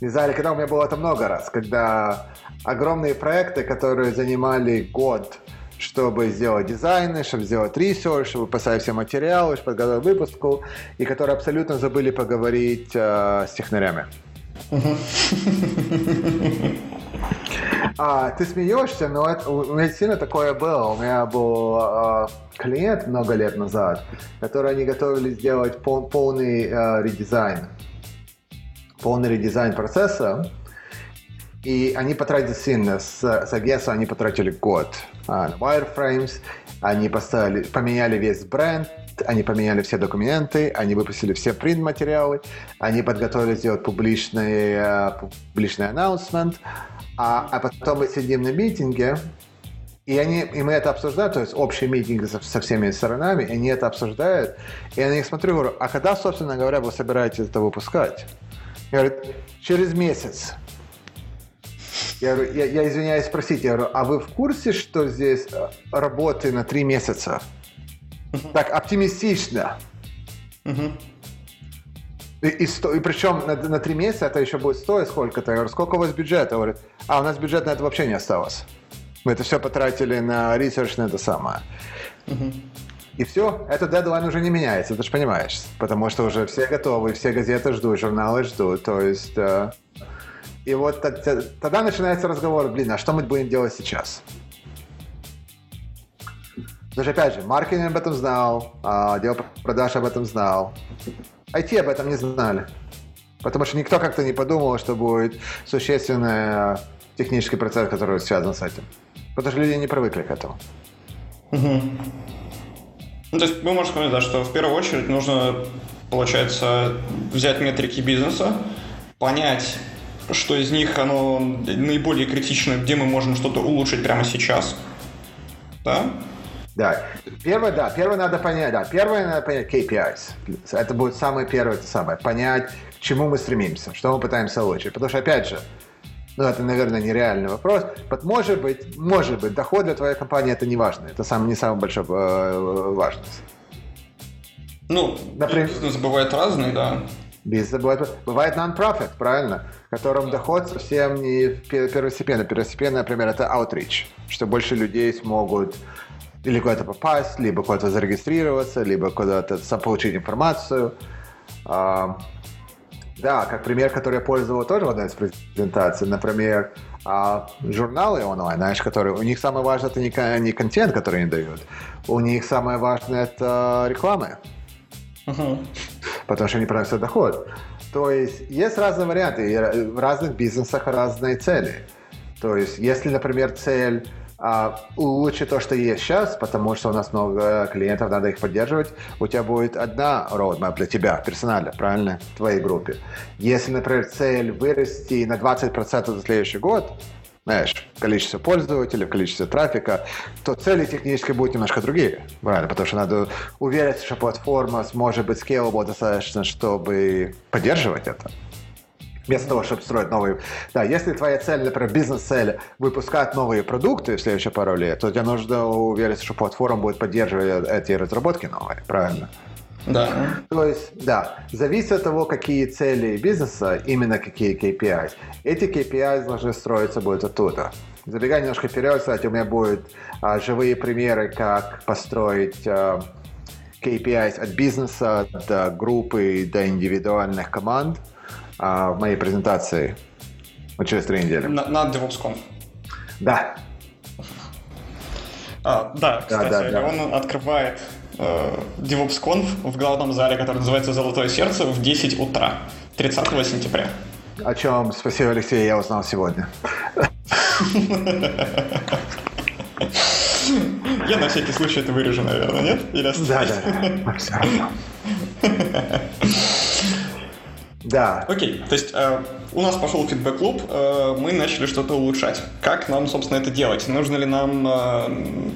[0.00, 2.26] Не знали, когда у меня было это много раз, когда
[2.64, 5.38] огромные проекты, которые занимали год,
[5.80, 10.62] чтобы сделать дизайны, чтобы сделать research, чтобы поставить все материалы, чтобы подготовить выпуску,
[10.98, 14.06] и которые абсолютно забыли поговорить э, с технарями.
[17.98, 20.86] А, ты смеешься, но это, у меня сильно такое было.
[20.86, 22.26] У меня был э,
[22.56, 24.04] клиент много лет назад,
[24.40, 27.68] который они готовили сделать пол, полный э, редизайн.
[29.02, 30.50] Полный редизайн процесса.
[31.62, 32.98] И они потратили сильно.
[32.98, 34.96] С, с агентством они потратили год.
[35.26, 36.40] А, на wireframes.
[36.80, 38.88] Они поставили, поменяли весь бренд,
[39.26, 42.40] они поменяли все документы, они выпустили все принт-материалы,
[42.78, 45.10] они подготовили сделать публичный, э,
[45.52, 46.56] публичный announcement,
[47.18, 49.18] а, а потом мы сидим на митинге,
[50.06, 53.52] и, они, и мы это обсуждаем, то есть общий митинг со, со всеми сторонами, и
[53.52, 54.56] они это обсуждают.
[54.96, 58.26] И я на них смотрю, говорю, а когда, собственно говоря, вы собираетесь это выпускать?
[58.90, 59.22] Я говорю,
[59.60, 60.54] через месяц.
[62.20, 65.68] Я, говорю, я, я извиняюсь спросить, я говорю, а вы в курсе, что здесь э,
[65.90, 67.40] работы на три месяца?
[68.52, 69.78] Так оптимистично.
[70.64, 70.92] Uh-huh.
[72.42, 75.50] И, и, сто, и причем на, на три месяца это еще будет стоить сколько-то.
[75.50, 76.54] Я говорю, сколько у вас бюджета?
[76.56, 76.76] Говорит,
[77.06, 78.64] а у нас бюджет на это вообще не осталось.
[79.24, 81.60] Мы это все потратили на research, на это самое.
[82.26, 82.54] Uh-huh.
[83.16, 85.62] И все, этот дедлайн уже не меняется, ты же понимаешь.
[85.78, 88.82] Потому что уже все готовы, все газеты ждут, журналы ждут.
[88.84, 89.36] То есть...
[89.36, 89.72] Э,
[90.64, 94.22] и вот тогда начинается разговор, блин, а что мы будем делать сейчас?
[96.94, 100.74] Даже опять же, маркетинг об этом знал, а, отдел продаж об этом знал.
[101.52, 102.66] IT об этом не знали.
[103.42, 106.76] Потому что никто как-то не подумал, что будет существенный
[107.16, 108.84] технический процесс, который связан с этим.
[109.36, 110.58] Потому что люди не привыкли к этому.
[111.52, 111.82] Угу.
[113.32, 115.64] Ну, то есть мы можем сказать, да, что в первую очередь нужно,
[116.10, 116.94] получается,
[117.32, 118.56] взять метрики бизнеса,
[119.18, 119.78] понять,
[120.32, 124.76] что из них оно наиболее критично, где мы можем что-то улучшить прямо сейчас.
[125.84, 126.10] Да?
[126.76, 127.02] Да.
[127.42, 130.32] Первое, да, первое надо понять, да, первое надо понять KPIs.
[130.72, 134.92] Это будет самое первое, это самое, понять, к чему мы стремимся, что мы пытаемся улучшить.
[134.92, 135.60] Потому что, опять же,
[136.36, 137.84] ну, это, наверное, нереальный вопрос.
[138.22, 141.08] Может быть, может быть, доход для твоей компании это не важно.
[141.08, 143.42] Это сам, не самая большая э, важность.
[144.88, 147.02] Ну, Например, бизнес бывает разный, да.
[147.44, 149.66] Бизнес бывает, бывает non-profit, правильно?
[149.90, 152.44] В котором доход совсем не первостепенно.
[152.44, 155.74] Первостепенно, например, это outreach, что больше людей смогут
[156.44, 160.94] или куда-то попасть, либо куда-то зарегистрироваться, либо куда-то получить информацию.
[161.66, 162.18] А,
[163.18, 166.72] да, как пример, который я пользовал тоже в одной из презентаций, например,
[167.04, 171.28] а, журналы онлайн, знаешь, которые у них самое важное это не, не контент, который они
[171.28, 171.62] дают,
[172.06, 174.38] у них самое важное это рекламы,
[175.26, 175.66] uh-huh.
[176.28, 177.48] потому что они приносят доход.
[177.92, 181.86] То есть есть разные варианты, в разных бизнесах разные цели.
[182.40, 184.06] То есть, если, например, цель
[184.42, 188.88] а, лучше то, что есть сейчас, потому что у нас много клиентов, надо их поддерживать.
[189.18, 192.96] У тебя будет одна roadmap для тебя, персонально, правильно, в твоей группе.
[193.38, 196.90] Если, например, цель вырасти на 20% за следующий год,
[197.50, 200.06] знаешь, количество пользователей, количество трафика,
[200.44, 203.28] то цели технически будут немножко другие, правильно, потому что надо
[203.58, 208.30] увериться, что платформа сможет быть scalable достаточно, чтобы поддерживать это.
[209.26, 210.38] Вместо того, чтобы строить новые...
[210.74, 215.22] Да, если твоя цель, например, бизнес-цель выпускать новые продукты в следующие пару лет, то тебе
[215.22, 219.28] нужно увериться, что платформа будет поддерживать эти разработки новые, правильно?
[219.86, 220.36] Да.
[220.48, 225.12] То есть, да, зависит от того, какие цели бизнеса, именно какие KPIs.
[225.44, 227.72] Эти KPIs должны строиться будет оттуда.
[228.06, 233.00] Забегая немножко вперед, кстати, у меня будут а, живые примеры, как построить а,
[233.82, 237.98] KPIs от бизнеса до группы, до индивидуальных команд–
[238.62, 239.96] а, в моей презентации
[240.76, 241.46] вот через три недели.
[241.46, 242.36] На, на DevOps.conf.
[243.20, 243.56] Да.
[245.64, 246.82] А, да, кстати, да, да.
[246.82, 247.80] он открывает
[248.78, 252.58] DevOps.conf в главном зале, который называется «Золотое сердце» в 10 утра,
[252.96, 253.88] 30 сентября.
[254.44, 256.48] О чем, спасибо, Алексей, я узнал сегодня.
[261.08, 262.80] Я на всякий случай это вырежу, наверное, нет?
[262.92, 263.52] Или Да, оставить?
[264.22, 264.70] да,
[265.42, 266.00] да.
[267.82, 272.42] Да, Окей, то есть э, у нас пошел фидбэк-клуб, э, мы начали что-то улучшать.
[272.60, 273.88] Как нам, собственно, это делать?
[273.88, 275.50] Нужно ли нам, э,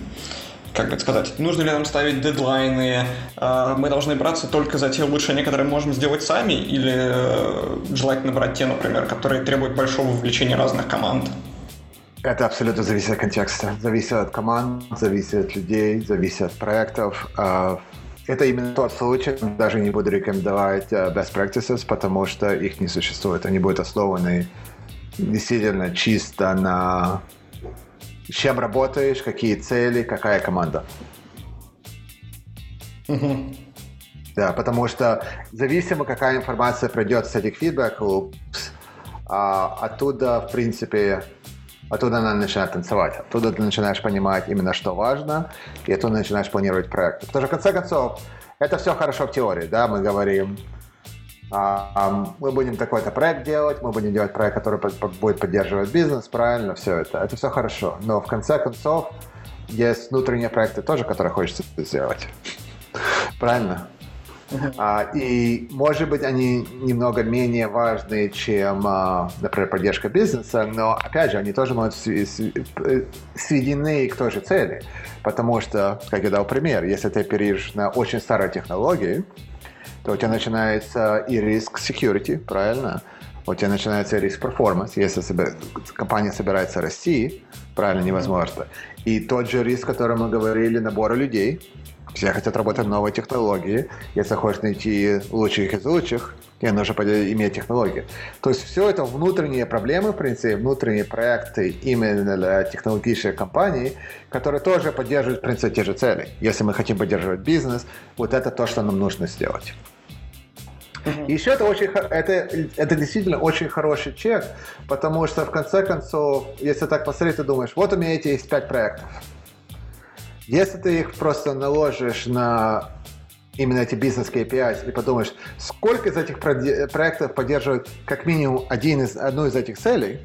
[0.74, 3.06] как это сказать, нужно ли нам ставить дедлайны?
[3.36, 8.32] Э, мы должны браться только за те улучшения, которые можем сделать сами, или э, желательно
[8.32, 11.30] брать те, например, которые требуют большого вовлечения разных команд?
[12.24, 17.28] Это абсолютно зависит от контекста, зависит от команд, зависит от людей, зависит от проектов.
[17.36, 17.80] А,
[18.26, 22.88] Это именно тот случай, даже не буду рекомендовать а, best practices, потому что их не
[22.88, 23.44] существует.
[23.44, 24.48] Они будут основаны
[25.18, 27.20] действительно чисто на
[28.28, 30.84] с чем работаешь, какие цели, какая команда.
[34.36, 38.00] Да, потому что зависимо, какая информация пройдет с этих фидбэк
[39.26, 41.22] а, оттуда, в принципе,
[41.88, 43.16] оттуда она начинает танцевать.
[43.16, 45.52] Оттуда ты начинаешь понимать именно, что важно,
[45.86, 47.26] и оттуда начинаешь планировать проект.
[47.26, 48.20] Потому что, в конце концов,
[48.58, 50.56] это все хорошо в теории, да, мы говорим,
[52.40, 54.80] мы будем такой-то проект делать, мы будем делать проект, который
[55.20, 57.18] будет поддерживать бизнес, правильно, все это.
[57.18, 57.98] Это все хорошо.
[58.02, 59.10] Но в конце концов,
[59.68, 62.26] есть внутренние проекты тоже, которые хочется сделать.
[63.40, 63.88] Правильно?
[64.76, 71.32] А, и, может быть, они немного менее важны, чем, а, например, поддержка бизнеса, но, опять
[71.32, 74.82] же, они тоже могут э, сведены к той же цели.
[75.22, 79.24] Потому что, как я дал пример, если ты оперируешь на очень старой технологии,
[80.04, 83.02] то у тебя начинается и риск security, правильно?
[83.46, 85.22] У тебя начинается риск performance, если
[85.94, 87.42] компания собирается расти,
[87.74, 88.66] правильно, невозможно.
[89.04, 91.60] И тот же риск, о котором мы говорили, набора людей.
[92.14, 93.88] Все хотят работать в новой технологии.
[94.14, 96.94] Если хочешь найти лучших из лучших, тебе нужно
[97.32, 98.04] иметь технологии.
[98.40, 103.94] То есть все это внутренние проблемы, в принципе, внутренние проекты именно для технологических компаний,
[104.30, 106.28] которые тоже поддерживают, в принципе, те же цели.
[106.40, 107.84] Если мы хотим поддерживать бизнес,
[108.16, 109.74] вот это то, что нам нужно сделать.
[111.28, 112.32] И еще это очень, это,
[112.76, 114.44] это действительно очень хороший чек,
[114.88, 118.48] потому что в конце концов, если так посмотреть, ты думаешь, вот у меня эти есть
[118.48, 119.06] пять проектов.
[120.46, 122.90] Если ты их просто наложишь на
[123.54, 129.16] именно эти бизнес KPIs и подумаешь, сколько из этих проектов поддерживает как минимум один из,
[129.16, 130.20] одну из этих целей,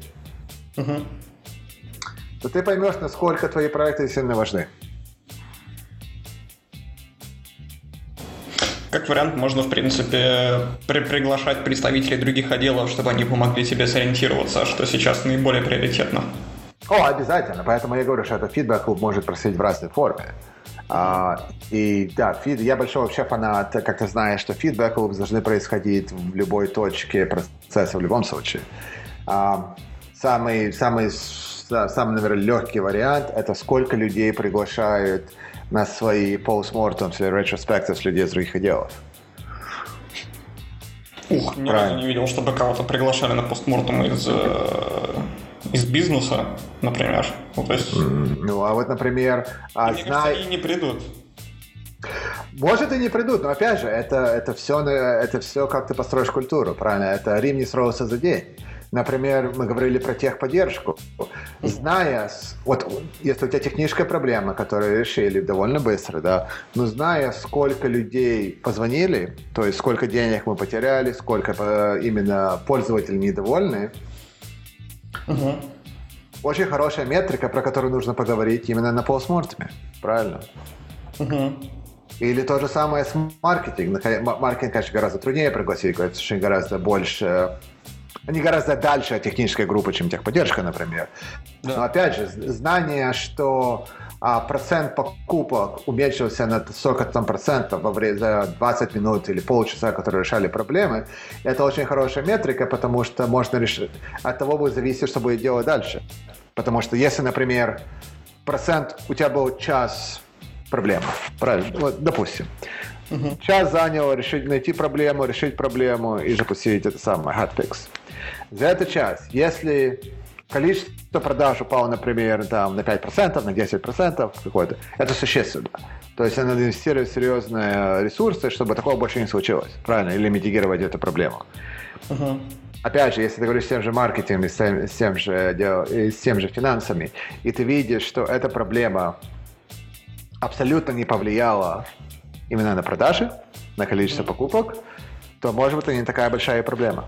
[2.42, 4.66] то ты поймешь, насколько твои проекты сильно важны.
[8.90, 14.66] Как вариант, можно, в принципе, при- приглашать представителей других отделов, чтобы они помогли тебе сориентироваться,
[14.66, 16.24] что сейчас наиболее приоритетно.
[16.88, 17.62] О, обязательно.
[17.64, 20.34] Поэтому я говорю, что этот фидбэк клуб может происходить в разной форме.
[20.88, 25.40] А, и да, фид, я большой вообще фанат, как ты знаешь, что фидбэк клуб должны
[25.40, 28.62] происходить в любой точке процесса в любом случае.
[29.24, 29.76] А,
[30.14, 35.32] самый, самый, самый, наверное, легкий вариант это сколько людей приглашают
[35.70, 38.92] на свои postmortems или retrospectives людей из других отделов.
[41.30, 45.14] Ух, ни разу не видел, чтобы кого-то приглашали на постмортум из, э,
[45.72, 46.46] из бизнеса,
[46.82, 47.24] например.
[47.56, 51.02] Ну, то есть, Ну, а вот, например, а, мне знай- кажется, они не придут.
[52.58, 56.30] Может и не придут, но опять же, это, это, все, это все как ты построишь
[56.30, 57.04] культуру, правильно?
[57.04, 58.44] Это Рим не строился за день.
[58.92, 60.98] Например, мы говорили про техподдержку.
[61.62, 62.28] Зная,
[62.64, 68.52] вот если у тебя техническая проблема, которую решили довольно быстро, да, но зная, сколько людей
[68.52, 73.92] позвонили, то есть сколько денег мы потеряли, сколько э, именно пользователи недовольны,
[76.42, 79.70] очень хорошая метрика, про которую нужно поговорить именно на постмортеме,
[80.02, 80.40] правильно?
[82.18, 84.02] Или то же самое с маркетингом.
[84.40, 87.58] Маркетинг, конечно, гораздо труднее пригласить, что гораздо больше...
[88.26, 91.08] Они гораздо дальше от технической группы, чем техподдержка, например.
[91.62, 93.86] Но опять же, знание, что
[94.20, 99.92] а, процент покупок уменьшился на 40 там, процентов во время за 20 минут или полчаса,
[99.92, 101.06] которые решали проблемы,
[101.44, 103.90] это очень хорошая метрика, потому что можно решить,
[104.22, 106.02] от того будет зависеть, что будет делать дальше.
[106.54, 107.80] Потому что если, например,
[108.44, 110.20] процент у тебя был час
[110.70, 111.06] проблема,
[111.38, 112.46] правильно, вот, допустим,
[113.40, 117.88] час заняло решить, найти проблему, решить проблему и запустить это самое hotfix.
[118.50, 120.00] За этот час, если
[120.48, 125.68] количество продаж упало, например, там, на 5%, на 10% какое-то, это существенно.
[126.16, 130.80] То есть надо инвестировать в серьезные ресурсы, чтобы такого больше не случилось, правильно, или митигировать
[130.80, 131.42] эту проблему.
[132.82, 135.84] Опять же, если ты говоришь с тем же маркетингом, с тем, с тем же, дел-
[135.84, 137.10] и с тем же финансами,
[137.42, 139.16] и ты видишь, что эта проблема
[140.40, 141.84] абсолютно не повлияло
[142.48, 143.30] именно на продажи,
[143.76, 144.76] на количество покупок,
[145.40, 147.04] то, может быть, это не такая большая проблема.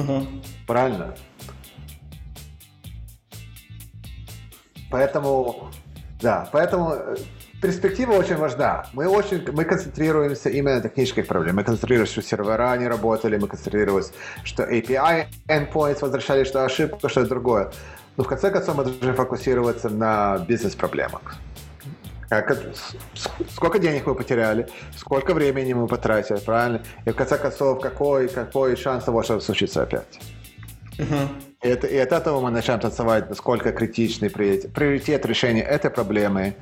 [0.00, 0.26] Угу.
[0.66, 1.14] Правильно?
[4.90, 5.70] Поэтому,
[6.20, 7.16] да, поэтому э,
[7.62, 8.86] перспектива очень важна.
[8.92, 11.58] Мы очень, мы концентрируемся именно на технических проблемах.
[11.58, 17.24] Мы концентрируемся, что сервера не работали, мы концентрируемся, что API endpoints возвращали, что ошибка, что
[17.24, 17.70] другое.
[18.16, 21.36] Но в конце концов мы должны фокусироваться на бизнес-проблемах.
[22.30, 22.56] Как,
[23.50, 26.80] сколько денег мы потеряли, сколько времени мы потратили, правильно?
[27.04, 30.20] И в конце концов, какой, какой шанс того, что случится опять?
[30.96, 31.28] Uh-huh.
[31.60, 36.54] И, это, и от этого мы начинаем танцевать, насколько критичный приоритет, приоритет решения этой проблемы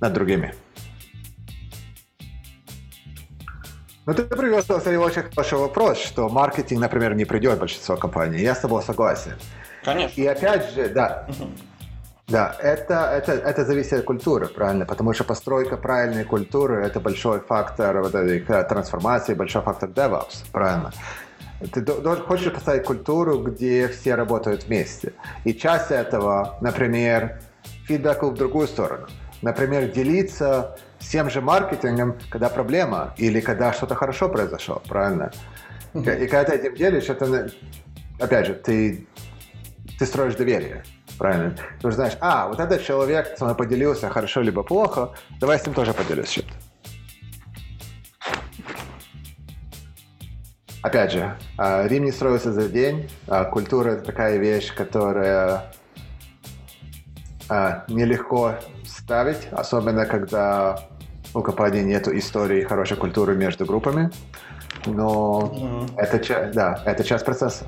[0.00, 0.54] над другими.
[4.06, 8.40] Ну, ты привез, кстати, очень хороший вопрос, что маркетинг, например, не придет в большинство компаний.
[8.40, 9.32] Я с тобой согласен.
[9.82, 10.20] Конечно.
[10.20, 11.50] И опять же, да, uh-huh.
[12.28, 14.84] Да, это, это, это зависит от культуры, правильно?
[14.84, 20.92] Потому что постройка правильной культуры– это большой фактор вот этой трансформации, большой фактор DevOps, правильно?
[21.72, 21.84] Ты
[22.26, 25.14] хочешь поставить культуру, где все работают вместе.
[25.44, 27.40] И часть этого, например,
[27.86, 29.06] фидбэк в другую сторону.
[29.40, 35.32] Например, делиться с тем же маркетингом, когда проблема или когда что-то хорошо произошло, правильно?
[35.94, 36.24] Mm-hmm.
[36.24, 37.50] И когда ты этим делишь, это,
[38.20, 39.06] опять же, ты,
[39.98, 40.84] ты строишь доверие.
[41.18, 41.54] Правильно.
[41.80, 45.10] Ты уже знаешь, а, вот этот человек со мной поделился хорошо либо плохо,
[45.40, 46.54] давай с ним тоже поделюсь чем-то.
[50.82, 53.10] Опять же, а, Рим не строился за день.
[53.26, 55.72] А, культура– это такая вещь, которая
[57.48, 58.54] а, нелегко
[58.86, 60.78] ставить, особенно когда
[61.34, 64.10] у компании нет истории хорошей культуры между группами.
[64.86, 65.94] Но mm-hmm.
[65.96, 67.66] это, да, это часть процесса.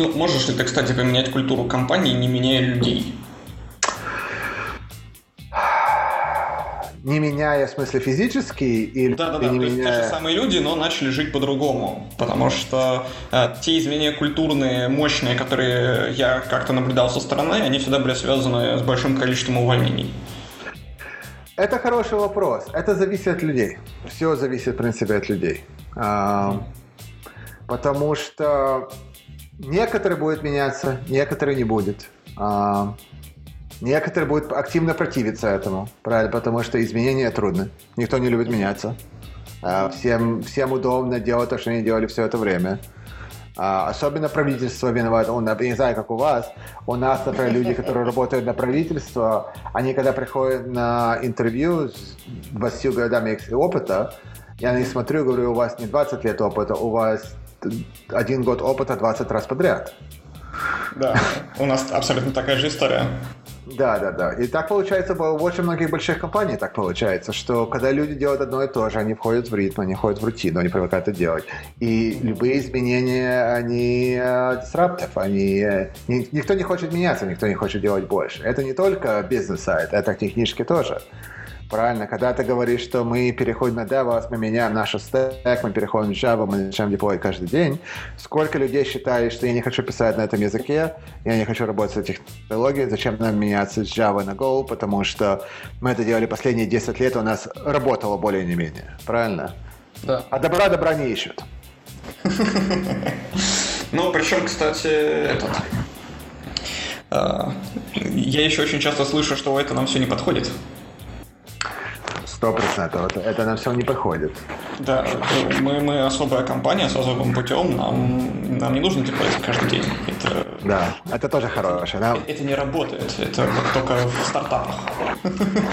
[0.00, 3.14] Ну, можешь ли ты, кстати, поменять культуру компании, не меняя людей?
[7.02, 9.48] Не меняя, в смысле, физически или да, да, да.
[9.50, 9.96] не То меняя...
[9.96, 12.08] те же самые люди, но начали жить по-другому.
[12.16, 17.98] Потому что э, те изменения культурные, мощные, которые я как-то наблюдал со стороны, они всегда
[17.98, 20.14] были связаны с большим количеством увольнений.
[21.56, 22.68] Это хороший вопрос.
[22.72, 23.76] Это зависит от людей.
[24.08, 25.62] Все зависит, в принципе, от людей.
[25.94, 26.62] А,
[27.66, 28.88] потому что
[29.62, 32.08] Некоторые будут меняться, некоторые не будет.
[32.38, 32.94] А,
[33.82, 37.68] некоторые будут активно противиться этому, правильно, потому что изменения трудны.
[37.96, 38.96] Никто не любит меняться.
[39.62, 42.80] А, всем, всем удобно делать то, что они делали все это время.
[43.58, 45.32] А, особенно правительство виновато.
[45.32, 46.50] Он, не знаю, как у вас.
[46.86, 52.16] У нас, например, люди, которые работают на правительство, они когда приходят на интервью с
[52.52, 54.14] 20 годами опыта,
[54.58, 57.34] я на них смотрю и говорю, у вас не 20 лет опыта, у вас
[58.08, 59.94] один год опыта 20 раз подряд.
[60.96, 61.16] Да,
[61.58, 63.04] у нас абсолютно такая же история.
[63.76, 64.32] Да, да, да.
[64.32, 68.62] И так получается в очень многих больших компаниях так получается, что когда люди делают одно
[68.62, 71.44] и то же, они входят в ритм, они входят в рутину, они привыкают это делать.
[71.78, 75.60] И любые изменения, они disruptive, они...
[75.60, 78.42] Э, никто не хочет меняться, никто не хочет делать больше.
[78.42, 81.00] Это не только бизнес-сайт, это технически тоже.
[81.70, 86.12] Правильно, когда ты говоришь, что мы переходим на DevOps, мы меняем наш стек, мы переходим
[86.12, 87.78] в Java, мы начинаем деплоить каждый день,
[88.18, 90.94] сколько людей считает, что я не хочу писать на этом языке,
[91.24, 92.18] я не хочу работать с этой
[92.48, 95.46] технологией, зачем нам меняться с Java на Go, потому что
[95.80, 98.98] мы это делали последние 10 лет, у нас работало более не менее.
[99.06, 99.54] Правильно?
[100.02, 100.24] Да.
[100.28, 101.44] А добра добра не ищут.
[103.92, 105.50] Ну, причем, кстати, этот...
[107.10, 107.52] А,
[107.92, 110.48] я еще очень часто слышу, что это нам все не подходит.
[112.40, 113.04] Сто процентов.
[113.04, 114.32] Это, это нам все не подходит.
[114.78, 115.04] Да,
[115.60, 119.84] мы, мы особая компания с особым путем, нам, нам не нужно тепло каждый день.
[120.22, 122.00] Это, да, это тоже хорошее.
[122.00, 122.18] Нам...
[122.26, 124.74] Это не работает, это только в стартапах.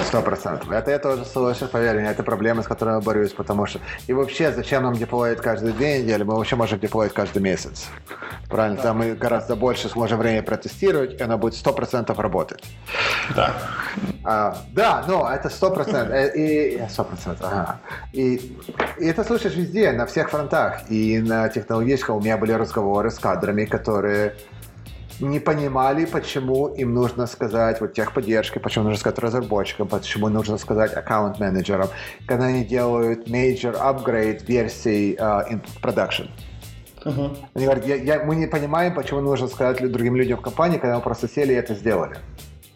[0.06, 0.72] Сто процентов.
[0.72, 3.80] Это я тоже слышу, поверь мне, это проблема, с которой я борюсь, потому что...
[4.08, 6.24] И вообще, зачем нам деплоить каждый день недели?
[6.24, 7.88] Мы вообще можем деплоить каждый месяц.
[8.50, 8.78] Правильно?
[8.78, 8.84] Да.
[8.84, 12.64] Там мы гораздо больше сможем время протестировать, и оно будет сто процентов работать.
[13.36, 13.54] Да.
[14.24, 16.14] А, да, но это сто процентов.
[16.14, 17.80] Э, и сто процентов, ага.
[18.14, 18.58] И
[19.00, 20.90] и это слышишь везде, на всех фронтах.
[20.90, 24.36] И на технологическом у меня были разговоры с кадрами, которые
[25.20, 30.94] не понимали, почему им нужно сказать вот техподдержке, почему нужно сказать разработчикам, почему нужно сказать
[30.94, 31.90] аккаунт-менеджерам,
[32.28, 36.30] когда они делают major upgrade версий uh, in production.
[37.04, 37.38] Uh-huh.
[37.54, 40.98] Они говорят, я, я, мы не понимаем, почему нужно сказать другим людям в компании, когда
[40.98, 42.18] мы просто сели и это сделали.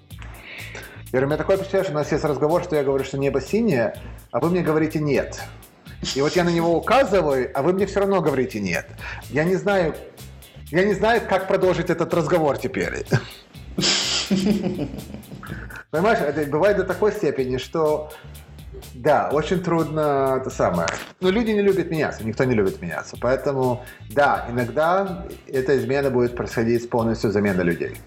[0.09, 3.17] Я говорю, у меня такое впечатление, что у нас есть разговор, что я говорю, что
[3.17, 3.95] небо синее,
[4.31, 5.41] а вы мне говорите нет.
[6.15, 8.87] И вот я на него указываю, а вы мне все равно говорите нет.
[9.29, 9.93] Я не знаю,
[10.71, 13.05] я не знаю, как продолжить этот разговор теперь.
[15.91, 18.11] Понимаешь, это бывает до такой степени, что
[18.93, 20.87] да, очень трудно это самое.
[21.19, 23.17] Но люди не любят меняться, никто не любит меняться.
[23.19, 27.97] Поэтому, да, иногда эта измена будет происходить с полностью замена людей.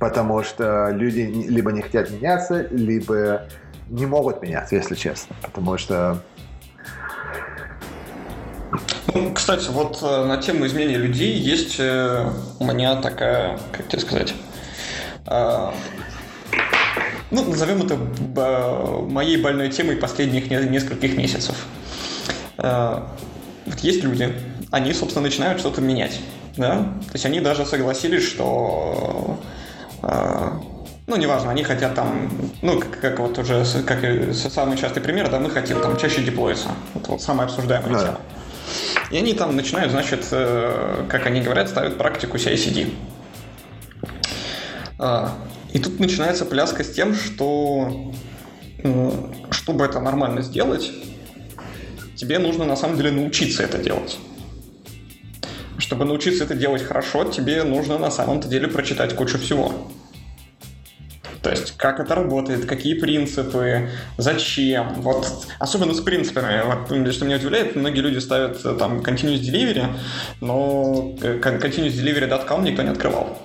[0.00, 3.46] Потому что люди либо не хотят меняться, либо
[3.88, 5.36] не могут меняться, если честно.
[5.42, 6.22] Потому что
[9.14, 14.00] ну, кстати, вот э, на тему изменения людей есть э, у меня такая, как тебе
[14.00, 14.34] сказать,
[15.26, 15.70] э,
[17.30, 17.96] ну, назовем это
[19.08, 21.54] моей больной темой последних нескольких месяцев.
[22.56, 24.34] Вот есть люди,
[24.72, 26.18] они, собственно, начинают что-то менять.
[26.56, 26.78] Да?
[27.06, 29.38] То есть они даже согласились, что
[30.02, 32.30] ну, неважно, они хотят там,
[32.62, 34.00] ну, как, как вот уже, как
[34.34, 36.68] самый частый пример, да, мы хотим там чаще деплоиться.
[36.96, 38.00] Это вот самая обсуждаемая да.
[38.00, 38.20] тема.
[39.10, 42.92] И они там начинают, значит, э, как они говорят, ставят практику CI-CD.
[44.98, 45.34] А,
[45.72, 48.12] и тут начинается пляска с тем, что
[49.50, 50.90] чтобы это нормально сделать,
[52.16, 54.18] тебе нужно на самом деле научиться это делать.
[55.78, 59.90] Чтобы научиться это делать хорошо, тебе нужно на самом-то деле прочитать кучу всего.
[61.50, 64.94] То есть, как это работает, какие принципы, зачем.
[64.98, 66.62] Вот, особенно с принципами.
[66.64, 69.86] Вот, что меня удивляет, многие люди ставят э, там continuous delivery,
[70.40, 73.36] но э, continuous delivery.com никто не открывал.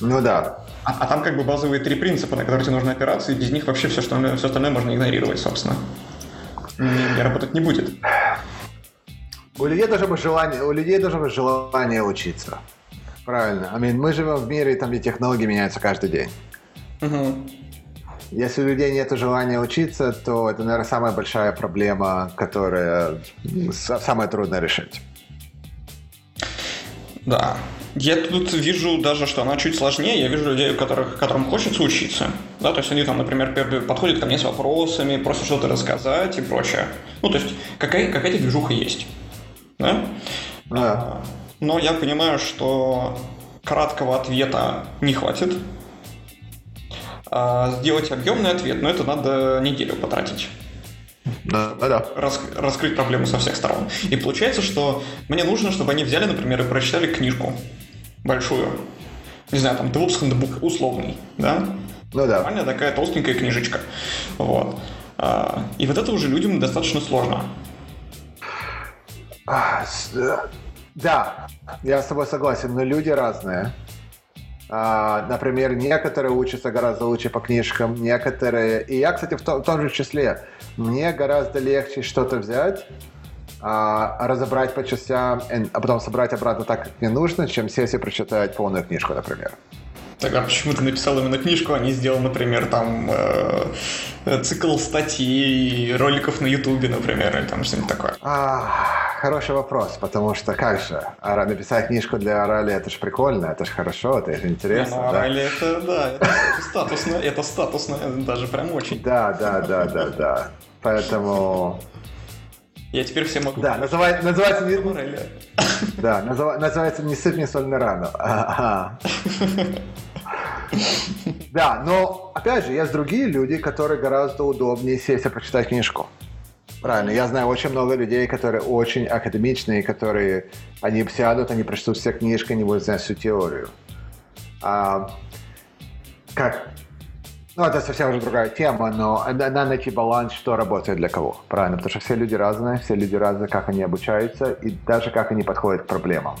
[0.00, 0.66] Ну да.
[0.84, 3.66] А, а там как бы базовые три принципа, на которые тебе нужны операции, без них
[3.66, 5.76] вообще все, что, все остальное можно игнорировать, собственно.
[6.78, 7.90] И работать не будет.
[9.58, 12.58] У людей должно быть желание, у людей должно быть желание учиться.
[13.24, 13.70] Правильно.
[13.72, 16.28] I mean, мы живем в мире, там, где технологии меняются каждый день.
[17.00, 17.50] Угу.
[18.30, 23.18] Если у людей нет желания учиться, то это, наверное, самая большая проблема, которая
[23.72, 25.00] самая трудная решить.
[27.26, 27.56] Да.
[27.96, 30.20] Я тут вижу даже, что она чуть сложнее.
[30.20, 32.30] Я вижу людей, у которых, которым хочется учиться.
[32.60, 33.52] Да, то есть они там, например,
[33.86, 36.86] подходят ко мне с вопросами, просят что-то рассказать и прочее.
[37.22, 39.08] Ну, то есть какая, какая-то движуха есть.
[39.78, 40.04] Да?
[40.66, 41.20] Да.
[41.58, 43.18] Но я понимаю, что
[43.64, 45.52] краткого ответа не хватит.
[47.30, 50.48] А, сделать объемный ответ, но это надо неделю потратить.
[51.44, 52.06] Да, да, да.
[52.16, 53.88] Рас, раскрыть проблему со всех сторон.
[54.08, 57.52] И получается, что мне нужно, чтобы они взяли, например, и прочитали книжку
[58.24, 58.80] большую.
[59.52, 61.66] Не знаю, там DevOps Handbook условный, да?
[62.12, 62.36] Ну да.
[62.38, 63.80] Нормальная такая толстенькая книжечка.
[64.38, 64.80] Вот.
[65.16, 67.44] А, и вот это уже людям достаточно сложно.
[69.46, 69.84] А,
[70.94, 71.46] да,
[71.82, 73.72] я с тобой согласен, но люди разные.
[74.72, 78.84] А, например, некоторые учатся гораздо лучше по книжкам, некоторые...
[78.84, 80.42] И я, кстати, в том, же числе.
[80.76, 82.86] Мне гораздо легче что-то взять,
[83.60, 85.42] а, разобрать по частям,
[85.72, 89.50] а потом собрать обратно так, как мне нужно, чем сесть и прочитать полную книжку, например.
[90.20, 96.42] Тогда почему ты написал именно книжку, а не сделал, например, там э, цикл статей, роликов
[96.42, 98.16] на Ютубе, например, или там что-нибудь такое?
[98.20, 98.68] А,
[99.16, 103.72] хороший вопрос, потому что как же, написать книжку для Орали, это же прикольно, это же
[103.72, 104.94] хорошо, это же интересно.
[104.94, 105.18] Не, ну, да?
[105.20, 106.24] Орали это, да, это,
[106.58, 107.96] это статусно, это статусно,
[108.26, 109.02] даже прям очень.
[109.02, 110.50] Да, да, да, да, да.
[110.82, 111.80] Поэтому
[112.92, 113.60] я теперь все могу.
[113.60, 114.76] Да, называй, называется не...
[115.96, 118.08] Да, называется не сыпь, не соль на рану.
[121.52, 126.06] Да, но, опять же, есть другие люди, которые гораздо удобнее сесть и прочитать книжку.
[126.80, 130.46] Правильно, я знаю очень много людей, которые очень академичные, которые,
[130.80, 133.68] они сядут, они прочтут все книжки, они будут знать всю теорию.
[134.62, 135.10] А,
[136.34, 136.70] как
[137.56, 141.36] ну, это совсем уже другая тема, но надо найти баланс, что работает для кого.
[141.48, 145.32] Правильно, потому что все люди разные, все люди разные, как они обучаются и даже как
[145.32, 146.36] они подходят к проблемам.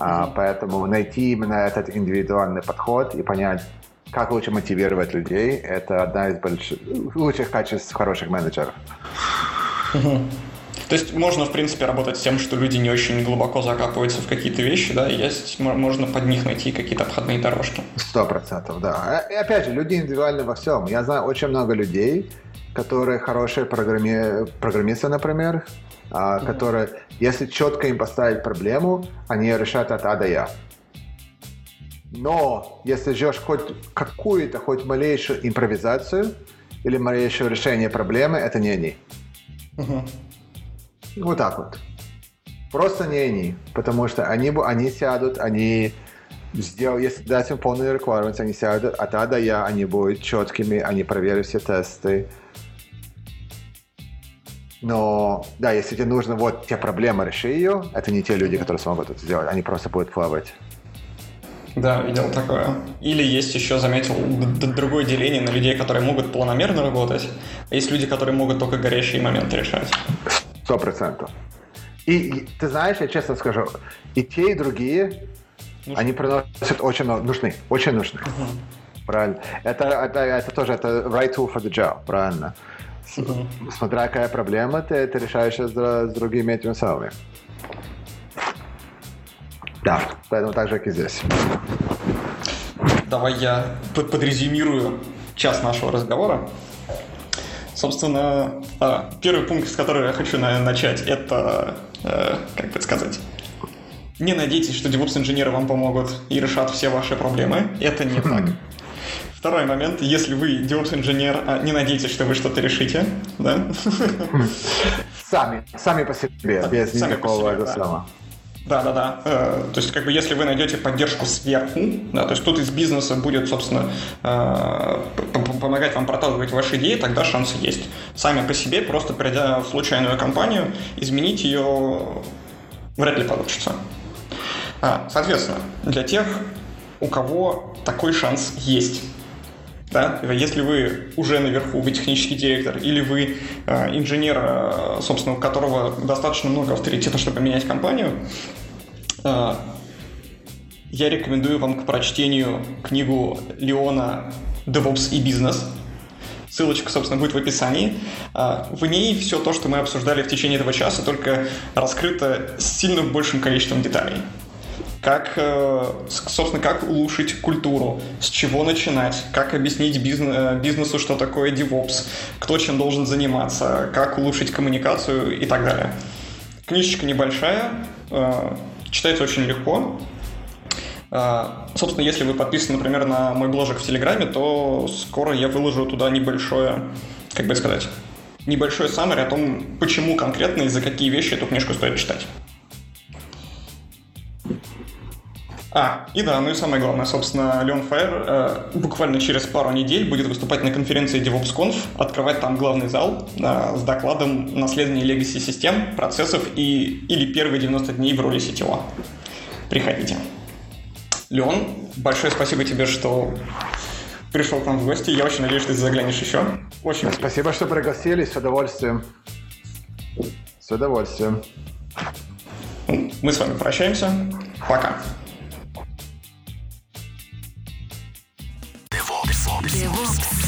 [0.00, 3.62] А, поэтому найти именно этот индивидуальный подход и понять,
[4.10, 6.78] как лучше мотивировать людей, это одна из больших,
[7.14, 8.74] лучших качеств хороших менеджеров.
[9.92, 14.26] То есть можно, в принципе, работать с тем, что люди не очень глубоко закапываются в
[14.26, 17.82] какие-то вещи, да, и есть, можно под них найти какие-то обходные дорожки.
[17.94, 19.24] Сто процентов, да.
[19.30, 20.86] И опять же, люди индивидуальны во всем.
[20.86, 22.28] Я знаю очень много людей,
[22.74, 24.46] которые хорошие программи...
[24.60, 25.64] программисты, например,
[26.10, 26.46] mm-hmm.
[26.46, 26.88] которые,
[27.18, 30.48] если четко им поставить проблему, они решат от А до Я.
[32.12, 33.60] Но если ждешь хоть
[33.94, 36.34] какую-то, хоть малейшую импровизацию
[36.82, 38.96] или малейшее решение проблемы, это не они.
[39.76, 40.08] Uh-huh.
[41.16, 41.78] Вот так вот.
[42.72, 43.56] Просто не они.
[43.74, 45.92] Потому что они, они сядут, они
[46.52, 51.04] сделают, если дать им полный requirements, они сядут, а тогда я, они будут четкими, они
[51.04, 52.28] проверят все тесты.
[54.82, 58.80] Но, да, если тебе нужно вот те проблемы, реши ее, это не те люди, которые
[58.80, 60.54] смогут это сделать, они просто будут плавать.
[61.76, 62.76] Да, видел такое.
[63.00, 64.14] Или есть еще, заметил,
[64.74, 67.28] другое деление на людей, которые могут планомерно работать,
[67.70, 69.88] а есть люди, которые могут только горящие моменты решать.
[70.64, 71.30] Сто процентов.
[72.06, 73.66] И, и ты знаешь, я честно скажу,
[74.14, 75.28] и те, и другие,
[75.86, 76.00] нужны.
[76.00, 78.20] они приносят очень много, нужны, очень нужны.
[78.20, 79.06] Угу.
[79.06, 79.40] Правильно.
[79.62, 82.46] Это, это, это тоже это right tool for the job, правильно.
[82.46, 82.79] Угу.
[83.76, 87.10] Смотря какая проблема, ты это решаешь с, с другими этими самыми.
[89.82, 91.22] Да, поэтому так же, как и здесь.
[93.06, 95.00] Давай я подрезюмирую
[95.34, 96.48] час нашего разговора.
[97.74, 103.18] Собственно, а, первый пункт, с которого я хочу начать, это, э, как бы сказать,
[104.18, 107.70] не надейтесь, что DevOps-инженеры вам помогут и решат все ваши проблемы.
[107.80, 108.44] Это не так.
[109.40, 113.06] Второй момент, если вы DevOps-инженер, а, не надейтесь, что вы что-то решите,
[113.38, 113.68] да?
[115.30, 118.04] Сами, сами по себе, без сами никакого себе, да.
[118.66, 119.20] Да, да, да.
[119.72, 121.80] То есть, как бы, если вы найдете поддержку сверху,
[122.12, 123.90] да, то есть тут из бизнеса будет, собственно,
[124.22, 125.04] э,
[125.58, 127.88] помогать вам проталкивать ваши идеи, тогда шансы есть.
[128.14, 132.22] Сами по себе, просто придя в случайную компанию, изменить ее
[132.98, 133.72] вряд ли получится.
[134.82, 136.26] А, соответственно, для тех,
[137.00, 139.00] у кого такой шанс есть,
[139.90, 140.20] да?
[140.32, 143.36] Если вы уже наверху, вы технический директор, или вы
[143.66, 148.12] э, инженер, э, собственно, у которого достаточно много авторитета, чтобы менять компанию,
[149.24, 149.54] э,
[150.92, 154.32] я рекомендую вам к прочтению книгу Леона
[154.66, 155.64] «DevOps и бизнес».
[156.48, 157.94] Ссылочка, собственно, будет в описании.
[158.34, 162.64] Э, в ней все то, что мы обсуждали в течение этого часа, только раскрыто с
[162.64, 164.16] сильно большим количеством деталей
[165.00, 171.52] как, э, собственно, как улучшить культуру, с чего начинать, как объяснить э, бизнесу, что такое
[171.52, 172.06] DevOps,
[172.38, 175.92] кто чем должен заниматься, как улучшить коммуникацию и так далее.
[176.66, 177.72] Книжечка небольшая,
[178.10, 178.56] э,
[178.90, 180.00] читается очень легко.
[181.74, 186.08] Собственно, если вы подписаны, например, на мой бложек в Телеграме, то скоро я выложу туда
[186.08, 186.84] небольшое,
[187.34, 187.88] как бы сказать,
[188.46, 192.24] небольшое summary о том, почему конкретно и за какие вещи эту книжку стоит читать.
[195.72, 200.08] А, и да, ну и самое главное, собственно, Леон Файер э, буквально через пару недель
[200.08, 205.94] будет выступать на конференции DevOpsConf, открывать там главный зал э, с докладом наследования легаси систем,
[205.94, 208.82] процессов и, или первые 90 дней в роли сетевого.
[209.68, 210.16] Приходите.
[211.28, 213.32] Леон, большое спасибо тебе, что
[214.32, 215.10] пришел к нам в гости.
[215.10, 216.42] Я очень надеюсь, что ты заглянешь еще.
[216.82, 218.24] Очень Спасибо, что пригласили.
[218.24, 219.04] С удовольствием.
[220.58, 221.42] С удовольствием.
[223.22, 224.10] Мы с вами прощаемся.
[224.68, 224.96] Пока.
[229.62, 230.39] The Ropes.